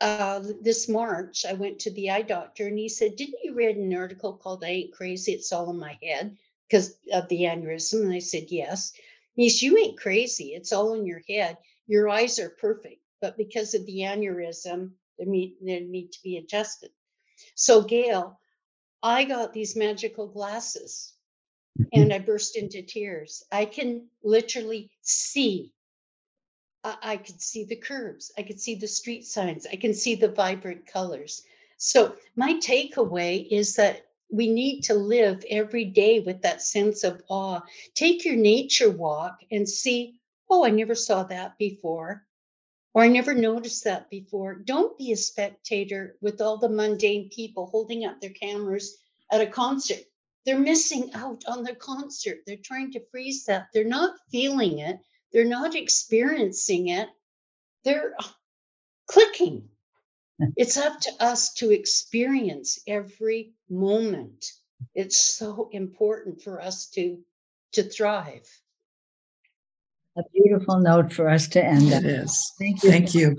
uh, 0.00 0.42
this 0.62 0.88
March, 0.88 1.44
I 1.44 1.54
went 1.54 1.80
to 1.80 1.90
the 1.90 2.10
eye 2.10 2.22
doctor 2.22 2.66
and 2.66 2.78
he 2.78 2.88
said, 2.88 3.16
Didn't 3.16 3.42
you 3.42 3.54
read 3.54 3.76
an 3.76 3.94
article 3.94 4.34
called 4.34 4.64
I 4.64 4.68
Ain't 4.68 4.92
Crazy? 4.92 5.32
It's 5.32 5.52
All 5.52 5.70
in 5.70 5.78
My 5.78 5.98
Head 6.02 6.36
because 6.68 6.96
of 7.12 7.28
the 7.28 7.42
aneurysm? 7.42 8.02
And 8.02 8.12
I 8.12 8.20
said, 8.20 8.46
Yes. 8.48 8.92
He 9.40 9.48
said, 9.48 9.62
You 9.62 9.78
ain't 9.78 9.98
crazy. 9.98 10.52
It's 10.54 10.70
all 10.70 10.92
in 10.92 11.06
your 11.06 11.22
head. 11.26 11.56
Your 11.86 12.10
eyes 12.10 12.38
are 12.38 12.50
perfect, 12.50 13.00
but 13.22 13.38
because 13.38 13.72
of 13.72 13.86
the 13.86 14.00
aneurysm, 14.00 14.90
they 15.18 15.24
need, 15.24 15.56
they 15.62 15.80
need 15.80 16.12
to 16.12 16.22
be 16.22 16.36
adjusted. 16.36 16.90
So, 17.54 17.80
Gail, 17.80 18.38
I 19.02 19.24
got 19.24 19.54
these 19.54 19.76
magical 19.76 20.28
glasses 20.28 21.14
mm-hmm. 21.80 21.88
and 22.02 22.12
I 22.12 22.18
burst 22.18 22.54
into 22.54 22.82
tears. 22.82 23.42
I 23.50 23.64
can 23.64 24.08
literally 24.22 24.90
see. 25.00 25.72
I, 26.84 26.96
I 27.02 27.16
could 27.16 27.40
see 27.40 27.64
the 27.64 27.76
curves. 27.76 28.30
I 28.36 28.42
could 28.42 28.60
see 28.60 28.74
the 28.74 28.86
street 28.86 29.24
signs. 29.24 29.66
I 29.66 29.76
can 29.76 29.94
see 29.94 30.16
the 30.16 30.28
vibrant 30.28 30.86
colors. 30.86 31.44
So, 31.78 32.14
my 32.36 32.60
takeaway 32.60 33.48
is 33.50 33.74
that 33.76 34.04
we 34.32 34.48
need 34.48 34.82
to 34.82 34.94
live 34.94 35.44
every 35.48 35.84
day 35.84 36.20
with 36.20 36.42
that 36.42 36.62
sense 36.62 37.04
of 37.04 37.22
awe. 37.28 37.60
Take 37.94 38.24
your 38.24 38.36
nature 38.36 38.90
walk 38.90 39.38
and 39.50 39.68
see, 39.68 40.20
oh, 40.48 40.64
I 40.64 40.70
never 40.70 40.94
saw 40.94 41.24
that 41.24 41.58
before, 41.58 42.26
or 42.94 43.02
I 43.02 43.08
never 43.08 43.34
noticed 43.34 43.84
that 43.84 44.10
before. 44.10 44.54
Don't 44.54 44.96
be 44.96 45.12
a 45.12 45.16
spectator 45.16 46.16
with 46.20 46.40
all 46.40 46.58
the 46.58 46.68
mundane 46.68 47.28
people 47.30 47.66
holding 47.66 48.04
up 48.04 48.20
their 48.20 48.30
cameras 48.30 48.98
at 49.30 49.40
a 49.40 49.46
concert. 49.46 50.00
They're 50.46 50.58
missing 50.58 51.10
out 51.14 51.44
on 51.46 51.62
the 51.64 51.74
concert. 51.74 52.38
They're 52.46 52.56
trying 52.56 52.92
to 52.92 53.06
freeze 53.10 53.44
that. 53.44 53.68
They're 53.72 53.84
not 53.84 54.16
feeling 54.30 54.78
it, 54.78 55.00
they're 55.32 55.44
not 55.44 55.74
experiencing 55.74 56.88
it. 56.88 57.08
They're 57.84 58.14
uh, 58.18 58.24
clicking 59.06 59.68
it's 60.56 60.76
up 60.76 61.00
to 61.00 61.10
us 61.20 61.52
to 61.54 61.70
experience 61.70 62.78
every 62.86 63.52
moment. 63.68 64.52
It's 64.94 65.18
so 65.36 65.68
important 65.72 66.42
for 66.42 66.60
us 66.60 66.86
to 66.90 67.18
to 67.72 67.82
thrive. 67.84 68.46
A 70.16 70.22
beautiful 70.34 70.80
note 70.80 71.12
for 71.12 71.28
us 71.28 71.46
to 71.48 71.64
end. 71.64 71.92
It 71.92 72.04
is. 72.04 72.52
Thank 72.58 72.82
you. 72.82 72.90
Thank 72.90 73.14
you. 73.14 73.36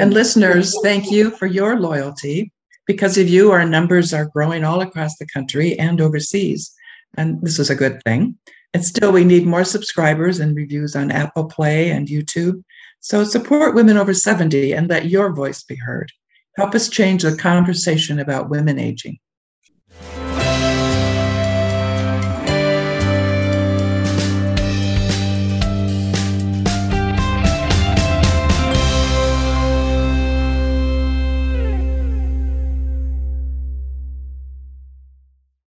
And 0.00 0.14
listeners, 0.14 0.74
thank 0.82 1.10
you 1.10 1.30
for 1.30 1.46
your 1.46 1.78
loyalty. 1.78 2.50
Because 2.86 3.18
of 3.18 3.28
you, 3.28 3.50
our 3.50 3.66
numbers 3.66 4.14
are 4.14 4.26
growing 4.26 4.64
all 4.64 4.80
across 4.80 5.16
the 5.18 5.26
country 5.26 5.78
and 5.78 6.00
overseas. 6.00 6.74
And 7.16 7.40
this 7.42 7.58
is 7.58 7.70
a 7.70 7.74
good 7.74 8.02
thing. 8.04 8.38
And 8.72 8.84
still, 8.84 9.12
we 9.12 9.24
need 9.24 9.46
more 9.46 9.64
subscribers 9.64 10.40
and 10.40 10.56
reviews 10.56 10.96
on 10.96 11.10
Apple 11.10 11.44
Play 11.44 11.90
and 11.90 12.08
YouTube. 12.08 12.64
So 13.00 13.22
support 13.22 13.74
Women 13.74 13.98
Over 13.98 14.14
70 14.14 14.72
and 14.72 14.88
let 14.88 15.06
your 15.06 15.32
voice 15.32 15.62
be 15.62 15.76
heard. 15.76 16.10
Help 16.56 16.74
us 16.74 16.88
change 16.88 17.22
the 17.22 17.36
conversation 17.36 18.18
about 18.18 18.50
women 18.50 18.78
aging. 18.78 19.18